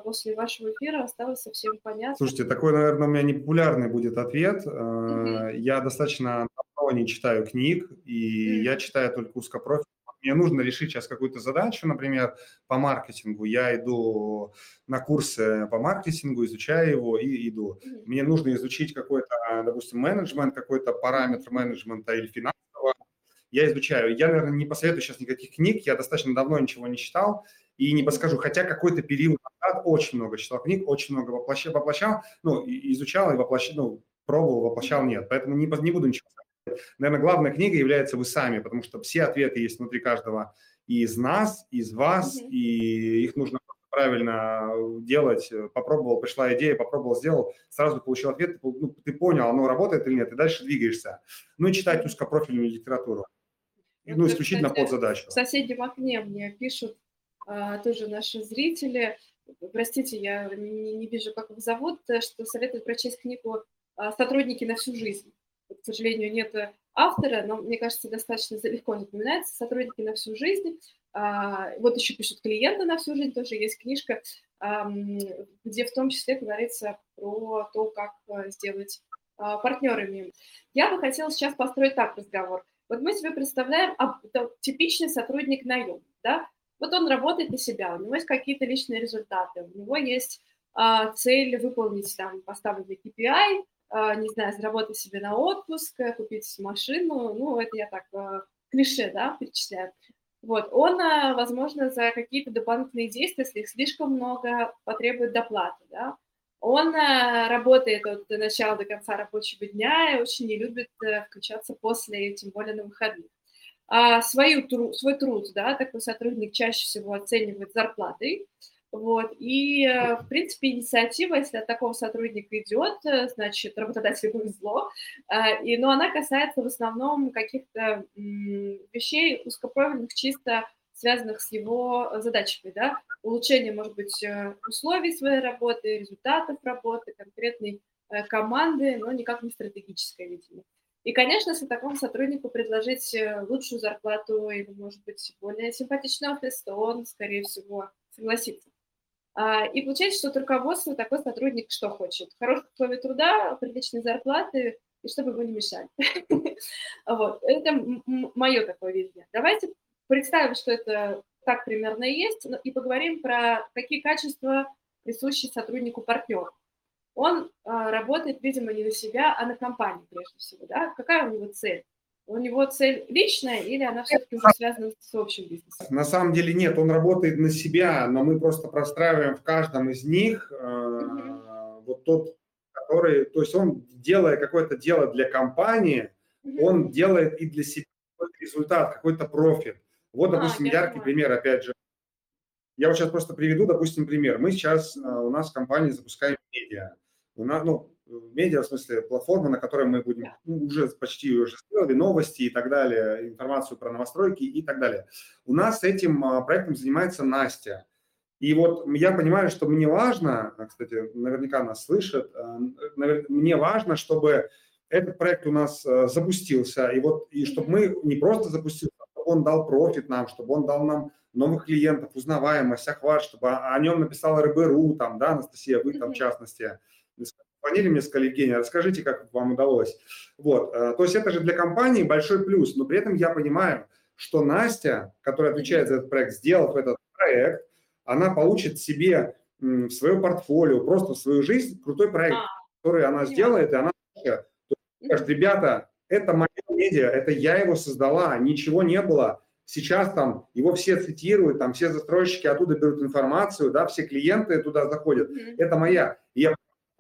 после 0.03 0.35
вашего 0.35 0.71
эфира 0.73 1.03
осталось 1.03 1.43
совсем 1.43 1.79
понятно. 1.83 2.17
Слушайте, 2.17 2.45
такой, 2.45 2.73
наверное, 2.73 3.09
у 3.09 3.11
меня 3.11 3.23
непопулярный 3.23 3.89
будет 3.89 4.19
ответ. 4.19 4.67
Mm-hmm. 4.67 5.57
Я 5.59 5.81
достаточно 5.81 6.47
давно 6.77 6.99
не 6.99 7.07
читаю 7.07 7.47
книг, 7.47 7.91
и 8.05 8.61
mm-hmm. 8.61 8.63
я 8.63 8.77
читаю 8.77 9.13
только 9.13 9.39
узкопрофильные 9.39 9.95
мне 10.25 10.35
нужно 10.35 10.63
решить 10.63 10.91
сейчас 10.91 11.07
какую-то 11.07 11.39
задачу, 11.39 11.87
например, 11.87 12.35
по 12.67 12.79
маркетингу, 12.79 13.45
я 13.45 13.77
иду 13.77 14.55
на 14.87 14.99
курсы 15.01 15.69
по 15.71 15.79
маркетингу, 15.79 16.45
изучаю 16.47 16.93
его 16.93 17.19
и 17.19 17.49
иду. 17.49 17.79
Мне 18.07 18.23
нужно 18.23 18.55
изучить 18.55 18.95
какой-то, 18.95 19.29
допустим, 19.65 20.01
менеджмент, 20.01 20.55
какой-то 20.55 20.93
параметр 20.93 21.51
менеджмента 21.51 22.15
или 22.15 22.27
финансового, 22.27 22.95
я 23.51 23.71
изучаю. 23.71 24.17
Я, 24.17 24.29
наверное, 24.29 24.53
не 24.53 24.67
посоветую 24.67 25.03
сейчас 25.03 25.21
никаких 25.21 25.57
книг, 25.57 25.83
я 25.87 25.95
достаточно 25.95 26.35
давно 26.35 26.59
ничего 26.59 26.87
не 26.87 26.97
читал 26.97 27.45
и 27.77 27.93
не 27.93 28.03
подскажу, 28.03 28.37
хотя 28.37 28.65
какой-то 28.65 29.03
период 29.03 29.39
назад 29.63 29.83
очень 29.85 30.19
много 30.19 30.37
читал 30.39 30.63
книг, 30.63 30.89
очень 30.89 31.15
много 31.15 31.31
воплощал, 31.31 31.73
воплощал 31.73 32.23
ну, 32.43 32.65
изучал 32.67 33.33
и 33.33 33.37
воплощал, 33.37 33.77
ну, 33.77 34.03
пробовал, 34.27 34.63
воплощал, 34.63 35.05
нет. 35.05 35.29
Поэтому 35.29 35.57
не, 35.57 35.67
не 35.67 35.91
буду 35.91 36.09
ничего 36.09 36.29
Наверное, 36.99 37.21
главная 37.21 37.53
книга 37.53 37.77
является 37.77 38.17
вы 38.17 38.25
сами, 38.25 38.59
потому 38.59 38.83
что 38.83 39.01
все 39.03 39.25
ответы 39.25 39.61
есть 39.61 39.79
внутри 39.79 40.01
каждого 40.01 40.55
из 40.87 41.17
нас, 41.17 41.67
из 41.71 41.93
вас, 41.93 42.41
mm-hmm. 42.41 42.49
и 42.49 43.25
их 43.25 43.37
нужно 43.37 43.59
правильно 43.91 44.71
делать. 45.03 45.53
Попробовал, 45.73 46.21
пришла 46.21 46.53
идея, 46.55 46.75
попробовал, 46.75 47.15
сделал, 47.17 47.53
сразу 47.69 48.01
получил 48.01 48.31
ответ, 48.31 48.59
ну, 48.63 48.95
ты 49.05 49.13
понял, 49.13 49.49
оно 49.49 49.69
работает 49.69 50.07
или 50.07 50.15
нет, 50.15 50.33
и 50.33 50.37
дальше 50.37 50.65
двигаешься. 50.65 51.21
Ну 51.59 51.69
и 51.69 51.73
читать 51.73 52.05
узкопрофильную 52.05 52.71
литературу. 52.71 53.27
Ну, 54.07 54.27
исключительно 54.27 54.69
кстати, 54.69 54.83
под 54.83 54.91
задачу. 54.91 55.29
В 55.29 55.33
соседнем 55.33 55.83
окне 55.83 56.21
мне 56.21 56.51
пишут 56.51 56.97
тоже 57.83 58.09
наши 58.09 58.43
зрители, 58.43 59.19
простите, 59.73 60.19
я 60.19 60.49
не, 60.55 60.95
не 60.95 61.07
вижу, 61.07 61.33
как 61.35 61.51
их 61.51 61.59
зовут, 61.59 62.01
что 62.21 62.45
советуют 62.45 62.85
прочесть 62.85 63.21
книгу 63.21 63.63
а, 63.97 64.13
«Сотрудники 64.13 64.65
на 64.65 64.77
всю 64.77 64.95
жизнь» 64.95 65.33
к 65.69 65.85
сожалению, 65.85 66.33
нет 66.33 66.55
автора, 66.95 67.43
но 67.47 67.57
мне 67.57 67.79
кажется, 67.79 68.09
достаточно 68.09 68.59
легко 68.63 68.99
запоминается. 68.99 69.55
Сотрудники 69.55 70.01
на 70.03 70.15
всю 70.15 70.37
жизнь. 70.37 70.79
А, 71.13 71.77
вот 71.79 71.97
еще 71.97 72.15
пишут 72.15 72.41
клиенты 72.41 72.85
на 72.85 72.99
всю 72.99 73.15
жизнь, 73.15 73.33
тоже 73.33 73.55
есть 73.55 73.79
книжка, 73.79 74.23
где 75.65 75.85
в 75.85 75.93
том 75.93 76.11
числе 76.11 76.37
говорится 76.37 76.99
про 77.17 77.69
то, 77.73 77.91
как 77.91 78.13
э, 78.29 78.51
сделать 78.51 79.03
а, 79.37 79.59
партнерами. 79.59 80.33
Я 80.73 80.91
бы 80.91 80.99
хотела 80.99 81.31
сейчас 81.31 81.55
построить 81.55 81.97
так 81.97 82.17
разговор. 82.17 82.65
Вот 82.89 83.01
мы 83.01 83.13
себе 83.13 83.31
представляем 83.33 83.95
а, 83.99 84.19
типичный 84.61 85.11
сотрудник 85.11 85.65
наем, 85.65 86.03
да? 86.23 86.49
Вот 86.85 86.93
он 86.93 87.09
работает 87.09 87.49
на 87.49 87.57
себя, 87.57 87.95
у 87.95 87.99
него 87.99 88.15
есть 88.15 88.27
какие-то 88.27 88.67
личные 88.67 89.01
результаты, 89.01 89.63
у 89.63 89.79
него 89.79 89.97
есть 89.97 90.43
цель 91.15 91.57
выполнить 91.57 92.15
там 92.15 92.43
поставленный 92.43 93.01
KPI, 93.03 93.65
а, 93.89 94.15
не 94.17 94.29
знаю, 94.29 94.53
заработать 94.53 94.99
себе 94.99 95.21
на 95.21 95.35
отпуск, 95.35 95.99
купить 96.19 96.55
машину, 96.59 97.33
ну, 97.33 97.59
это 97.59 97.75
я 97.75 97.89
так 97.89 98.05
а, 98.13 98.43
клише, 98.71 99.11
да, 99.15 99.35
перечисляю. 99.41 99.93
Вот, 100.43 100.69
он, 100.73 101.01
а, 101.01 101.33
возможно, 101.33 101.89
за 101.91 102.11
какие-то 102.11 102.51
дополнительные 102.51 103.09
действия, 103.09 103.45
если 103.45 103.61
их 103.61 103.69
слишком 103.71 104.11
много, 104.11 104.75
потребует 104.85 105.33
доплаты, 105.33 105.87
да. 105.89 106.17
Он 106.61 106.95
работает 106.95 108.05
от 108.05 108.29
начала 108.29 108.77
до 108.77 108.85
конца 108.85 109.17
рабочего 109.17 109.67
дня 109.67 110.17
и 110.17 110.21
очень 110.21 110.49
не 110.49 110.59
любит 110.59 110.89
э, 111.03 111.23
включаться 111.25 111.75
после, 111.75 112.33
тем 112.35 112.51
более 112.51 112.75
на 112.75 112.85
выходных. 112.85 113.27
А 113.87 114.23
свою, 114.23 114.67
свой 114.95 115.19
труд, 115.19 115.47
да, 115.55 115.75
такой 115.75 116.01
сотрудник 116.01 116.53
чаще 116.53 116.85
всего 116.87 117.13
оценивает 117.13 117.73
зарплатой, 117.73 118.47
вот. 118.95 119.33
И, 119.41 119.85
э, 119.85 120.15
в 120.19 120.29
принципе, 120.29 120.71
инициатива, 120.71 121.35
если 121.35 121.57
от 121.57 121.67
такого 121.67 121.95
сотрудника 121.95 122.57
идет, 122.61 123.05
э, 123.05 123.29
значит, 123.29 123.77
работодателю 123.77 124.31
повезло. 124.35 124.89
Э, 125.29 125.65
и, 125.65 125.77
но 125.77 125.91
она 125.91 126.13
касается 126.13 126.63
в 126.63 126.67
основном 126.67 127.33
каких-то 127.33 128.05
вещей 128.15 129.43
узкопрофильных, 129.45 130.15
чисто 130.15 130.71
связанных 130.93 131.41
с 131.41 131.51
его 131.51 132.21
задачами, 132.21 132.71
да, 132.73 132.97
улучшение, 133.23 133.73
может 133.73 133.97
быть, 133.97 134.25
условий 134.69 135.13
своей 135.13 135.41
работы, 135.41 135.99
результатов 135.99 136.59
работы, 136.63 137.15
конкретной 137.19 137.83
команды, 138.29 138.97
но 138.99 139.11
никак 139.11 139.43
не 139.43 139.51
стратегическое 139.51 140.29
видение. 140.29 140.63
И, 141.05 141.13
конечно, 141.13 141.51
если 141.51 141.67
такому 141.67 141.97
сотруднику 141.97 142.49
предложить 142.49 143.15
лучшую 143.49 143.79
зарплату 143.79 144.49
или, 144.51 144.71
может 144.71 145.05
быть, 145.05 145.37
более 145.41 145.73
симпатичный 145.73 146.31
офис, 146.31 146.63
то 146.63 146.75
он, 146.75 147.05
скорее 147.07 147.43
всего, 147.43 147.91
согласится. 148.11 148.71
А, 149.35 149.67
и 149.67 149.83
получается, 149.83 150.19
что 150.19 150.41
от 150.41 150.97
такой 150.97 151.19
сотрудник 151.19 151.71
что 151.71 151.91
хочет? 151.91 152.31
Хорошие 152.39 152.69
условия 152.73 152.97
труда, 152.97 153.57
приличные 153.61 154.03
зарплаты, 154.03 154.79
и 155.03 155.09
чтобы 155.09 155.31
его 155.31 155.43
не 155.43 155.53
мешали. 155.53 155.89
Вот. 157.07 157.41
Это 157.43 157.73
мое 158.07 158.65
такое 158.65 158.93
видение. 158.93 159.27
Давайте 159.33 159.69
представим, 160.07 160.55
что 160.55 160.71
это 160.71 161.23
так 161.45 161.67
примерно 161.67 162.05
и 162.05 162.19
есть, 162.19 162.47
и 162.63 162.71
поговорим 162.71 163.21
про 163.21 163.69
какие 163.75 164.01
качества 164.01 164.73
присущи 165.03 165.47
сотруднику 165.47 166.01
партнера. 166.01 166.51
Он 167.15 167.51
а, 167.65 167.91
работает, 167.91 168.43
видимо, 168.43 168.73
не 168.73 168.85
на 168.85 168.91
себя, 168.91 169.37
а 169.39 169.47
на 169.47 169.57
компанию 169.57 170.07
прежде 170.11 170.37
всего. 170.39 170.67
Да? 170.67 170.93
Какая 170.97 171.29
у 171.29 171.35
него 171.35 171.53
цель? 171.53 171.85
У 172.27 172.39
него 172.39 172.65
цель 172.67 173.05
личная 173.09 173.61
или 173.61 173.85
она 173.85 174.03
все-таки 174.03 174.37
уже 174.37 174.49
связана 174.57 174.91
с 174.99 175.15
общим 175.15 175.47
бизнесом? 175.47 175.87
На 175.91 176.05
самом 176.05 176.33
деле 176.33 176.55
нет, 176.55 176.79
он 176.79 176.91
работает 176.91 177.39
на 177.39 177.51
себя, 177.51 178.07
но 178.09 178.25
мы 178.25 178.41
просто 178.41 178.69
простраиваем 178.69 179.37
в 179.37 179.43
каждом 179.43 179.91
из 179.91 180.05
них 180.05 180.51
mm-hmm. 180.51 181.83
вот 181.85 182.05
тот, 182.05 182.37
который, 182.73 183.27
то 183.27 183.41
есть 183.43 183.55
он 183.55 183.87
делая 183.93 184.39
какое-то 184.39 184.77
дело 184.77 185.13
для 185.13 185.31
компании, 185.31 186.11
mm-hmm. 186.45 186.61
он 186.61 186.91
делает 186.91 187.41
и 187.41 187.47
для 187.49 187.63
себя 187.63 187.85
какой-то 188.17 188.39
результат, 188.41 188.95
какой-то 188.95 189.29
профит. 189.29 189.77
Вот, 190.15 190.31
а, 190.31 190.37
допустим, 190.39 190.65
а, 190.65 190.69
яркий 190.69 191.01
понимаю. 191.01 191.05
пример, 191.05 191.33
опять 191.33 191.65
же. 191.65 191.75
Я 192.77 192.89
вот 192.89 192.97
сейчас 192.97 193.11
просто 193.11 193.35
приведу, 193.35 193.67
допустим, 193.67 194.07
пример. 194.07 194.39
Мы 194.39 194.51
сейчас 194.51 194.97
у 194.97 195.31
нас 195.31 195.51
в 195.51 195.53
компании 195.53 195.91
запускаем 195.91 196.37
медиа. 196.53 196.97
У 197.37 197.45
нас, 197.45 197.65
ну, 197.65 197.95
медиа, 198.07 198.63
в 198.63 198.67
смысле 198.67 199.03
платформа, 199.03 199.49
на 199.49 199.59
которой 199.59 199.87
мы 199.87 200.03
будем 200.03 200.33
ну, 200.45 200.67
уже 200.67 200.89
почти 200.89 201.37
уже 201.37 201.57
сделали 201.69 201.95
новости 201.95 202.43
и 202.43 202.51
так 202.51 202.69
далее, 202.69 203.29
информацию 203.29 203.79
про 203.79 203.93
новостройки 203.93 204.45
и 204.45 204.63
так 204.63 204.79
далее. 204.79 205.07
У 205.45 205.55
нас 205.55 205.85
этим 205.85 206.25
а, 206.25 206.43
проектом 206.43 206.77
занимается 206.77 207.25
Настя. 207.25 207.87
И 208.41 208.53
вот 208.53 208.87
я 208.95 209.13
понимаю, 209.13 209.49
что 209.49 209.67
мне 209.67 209.87
важно, 209.87 210.55
а, 210.57 210.67
кстати, 210.67 211.11
наверняка 211.15 211.63
нас 211.65 211.87
слышат, 211.87 212.31
а, 212.37 212.59
мне 213.29 213.57
важно, 213.57 213.97
чтобы 213.97 214.51
этот 214.89 215.19
проект 215.19 215.47
у 215.47 215.53
нас 215.53 215.83
запустился, 215.83 216.89
и 216.89 217.01
вот 217.01 217.29
и 217.31 217.47
чтобы 217.47 217.71
мы 217.71 217.97
не 218.05 218.17
просто 218.17 218.51
запустили, 218.51 218.91
чтобы 219.13 219.31
он 219.31 219.43
дал 219.43 219.67
профит 219.67 220.09
нам, 220.09 220.29
чтобы 220.29 220.55
он 220.55 220.67
дал 220.67 220.85
нам 220.85 221.11
новых 221.33 221.65
клиентов, 221.65 222.11
узнаваемость, 222.15 222.87
охват, 222.87 223.23
чтобы 223.23 223.51
о 223.51 223.77
нем 223.81 223.99
написала 224.01 224.43
РБРУ, 224.43 224.95
там, 224.95 225.19
да, 225.19 225.31
Анастасия, 225.31 225.83
вы 225.83 225.95
там 225.95 226.13
в 226.13 226.15
частности, 226.15 226.79
Звонили 227.63 227.89
мне, 227.89 228.03
сказали, 228.03 228.29
Евгений, 228.29 228.55
расскажите, 228.55 229.03
как 229.03 229.33
вам 229.33 229.53
удалось. 229.53 229.97
Вот, 230.37 230.75
э, 230.75 230.95
то 230.97 231.03
есть 231.03 231.15
это 231.15 231.31
же 231.31 231.41
для 231.41 231.55
компании 231.55 232.03
большой 232.03 232.45
плюс, 232.45 232.77
но 232.77 232.85
при 232.85 232.99
этом 232.99 233.15
я 233.15 233.31
понимаю, 233.31 233.87
что 234.17 234.45
Настя, 234.45 235.15
которая 235.23 235.53
отвечает 235.53 235.89
за 235.89 235.97
этот 235.97 236.11
проект, 236.11 236.33
сделав 236.33 236.77
этот 236.77 236.97
проект, 237.17 237.67
она 238.05 238.35
получит 238.35 238.79
себе 238.79 239.37
в 239.61 239.91
свое 239.91 240.21
портфолио, 240.21 240.85
просто 240.85 241.15
в 241.15 241.19
свою 241.19 241.43
жизнь 241.43 241.83
крутой 241.83 242.11
проект, 242.11 242.37
а, 242.37 242.47
который 242.83 243.05
она 243.07 243.25
сделает, 243.25 243.73
и 243.73 243.77
она 243.77 243.93
скажет, 245.03 245.29
ребята, 245.29 245.91
это 246.09 246.33
мое 246.35 246.49
медиа, 246.69 247.09
это 247.09 247.31
я 247.31 247.57
его 247.57 247.77
создала, 247.77 248.37
ничего 248.39 248.83
не 248.83 249.01
было. 249.01 249.41
Сейчас 249.65 250.13
там 250.13 250.47
его 250.53 250.75
все 250.75 250.97
цитируют, 250.97 251.59
там 251.59 251.73
все 251.73 251.91
застройщики 251.91 252.47
оттуда 252.47 252.75
берут 252.75 253.03
информацию, 253.03 253.71
да, 253.71 253.87
все 253.87 254.07
клиенты 254.07 254.63
туда 254.63 254.91
заходят. 254.91 255.31
Mm-hmm. 255.31 255.55
Это 255.59 255.77
моя. 255.77 256.19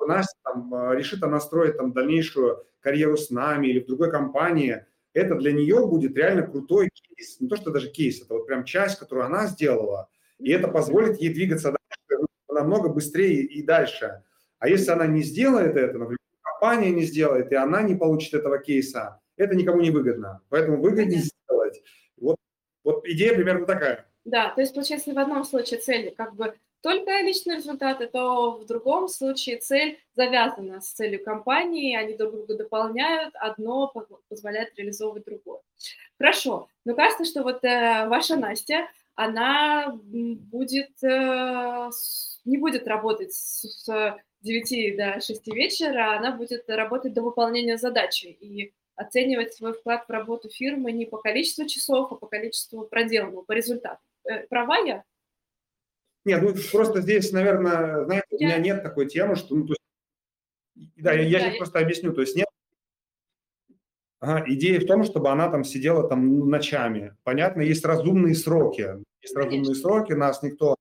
Настя 0.07 0.37
там, 0.43 0.75
а, 0.75 0.95
решит 0.95 1.23
она 1.23 1.41
строить 1.41 1.77
там 1.77 1.93
дальнейшую 1.93 2.65
карьеру 2.81 3.17
с 3.17 3.31
нами 3.31 3.69
или 3.69 3.81
в 3.81 3.87
другой 3.87 4.11
компании, 4.11 4.85
это 5.13 5.37
для 5.37 5.53
нее 5.53 5.87
будет 5.87 6.17
реально 6.17 6.47
крутой 6.47 6.91
кейс. 6.91 7.41
Не 7.41 7.49
то, 7.49 7.57
что 7.57 7.71
даже 7.71 7.91
кейс, 7.91 8.21
это 8.23 8.35
вот 8.35 8.47
прям 8.47 8.65
часть, 8.65 8.99
которую 8.99 9.27
она 9.27 9.47
сделала. 9.47 10.09
И 10.39 10.51
это 10.51 10.69
позволит 10.69 11.19
ей 11.19 11.33
двигаться 11.33 11.69
дальше, 11.71 12.27
намного 12.49 12.89
быстрее 12.89 13.43
и 13.43 13.63
дальше. 13.63 14.23
А 14.59 14.69
если 14.69 14.91
она 14.91 15.07
не 15.07 15.23
сделает 15.23 15.77
это, 15.77 15.99
например, 15.99 16.19
компания 16.43 16.91
не 16.91 17.03
сделает, 17.05 17.53
и 17.53 17.55
она 17.55 17.83
не 17.83 17.95
получит 17.95 18.35
этого 18.35 18.59
кейса, 18.59 19.21
это 19.37 19.55
никому 19.55 19.81
не 19.81 19.91
выгодно. 19.91 20.41
Поэтому 20.49 20.81
выгоднее 20.81 21.23
сделать. 21.23 21.83
Вот, 22.17 22.37
вот 22.83 23.07
идея 23.07 23.35
примерно 23.35 23.67
такая. 23.67 24.07
Да, 24.25 24.51
то 24.55 24.61
есть, 24.61 24.75
получается, 24.75 25.13
в 25.13 25.19
одном 25.19 25.45
случае 25.45 25.81
цель 25.81 26.15
как 26.17 26.35
бы 26.35 26.55
только 26.85 27.23
личные 27.23 27.57
результаты, 27.57 28.07
то 28.07 28.59
в 28.59 28.67
другом 28.67 29.09
случае 29.09 29.57
цель 29.57 29.99
завязана 30.15 30.83
с 30.83 30.93
целью 30.93 31.25
компании, 31.25 31.97
они 31.97 32.15
друг 32.15 32.33
друга 32.35 32.57
дополняют, 32.57 33.35
одно 33.37 33.91
позволяет 34.29 34.77
реализовывать 34.77 35.25
другое. 35.25 35.61
Хорошо, 36.19 36.69
но 36.85 36.95
кажется, 36.95 37.25
что 37.25 37.43
вот 37.43 37.65
э, 37.65 38.07
ваша 38.07 38.37
Настя, 38.37 38.87
она 39.15 39.99
будет, 40.05 41.03
э, 41.03 41.91
не 42.45 42.59
будет 42.59 42.87
работать 42.87 43.33
с 43.33 43.89
9 44.43 44.97
до 44.99 45.21
6 45.23 45.47
вечера, 45.55 46.19
она 46.19 46.33
будет 46.33 46.69
работать 46.69 47.15
до 47.15 47.23
выполнения 47.23 47.79
задачи 47.79 48.27
и 48.27 48.75
оценивать 48.95 49.55
свой 49.55 49.73
вклад 49.73 50.05
в 50.07 50.11
работу 50.11 50.51
фирмы 50.51 50.93
не 50.93 51.07
по 51.07 51.17
количеству 51.17 51.67
часов, 51.67 52.13
а 52.13 52.17
по 52.17 52.27
количеству 52.27 52.85
проделанного, 52.85 53.41
по 53.41 53.53
результату. 53.53 54.03
Э, 54.29 54.47
права 54.49 54.77
я? 54.85 55.03
Нет, 56.25 56.43
ну 56.43 56.55
просто 56.73 57.01
здесь, 57.03 57.33
наверное, 57.33 58.05
знаете, 58.05 58.27
у 58.31 58.37
меня 58.37 58.59
нет 58.59 58.83
такой 58.83 59.07
темы, 59.07 59.37
что, 59.37 59.55
ну, 59.55 59.67
то 59.67 59.75
есть, 59.75 60.97
да, 60.97 61.13
я, 61.13 61.23
я 61.23 61.41
сейчас 61.41 61.57
просто 61.59 61.79
объясню, 61.79 62.13
то 62.13 62.23
есть 62.23 62.35
нет 62.35 62.47
Ага, 64.25 64.43
идея 64.47 64.81
в 64.81 64.87
том, 64.87 65.05
чтобы 65.05 65.29
она 65.29 65.51
там 65.51 65.65
сидела 65.65 66.09
там 66.09 66.49
ночами. 66.49 67.15
Понятно, 67.25 67.61
есть 67.61 67.85
разумные 67.85 68.35
сроки. 68.35 68.81
Есть 69.21 69.35
Конечно. 69.35 69.43
разумные 69.43 69.75
сроки, 69.75 70.13
нас 70.15 70.43
никто 70.43 70.77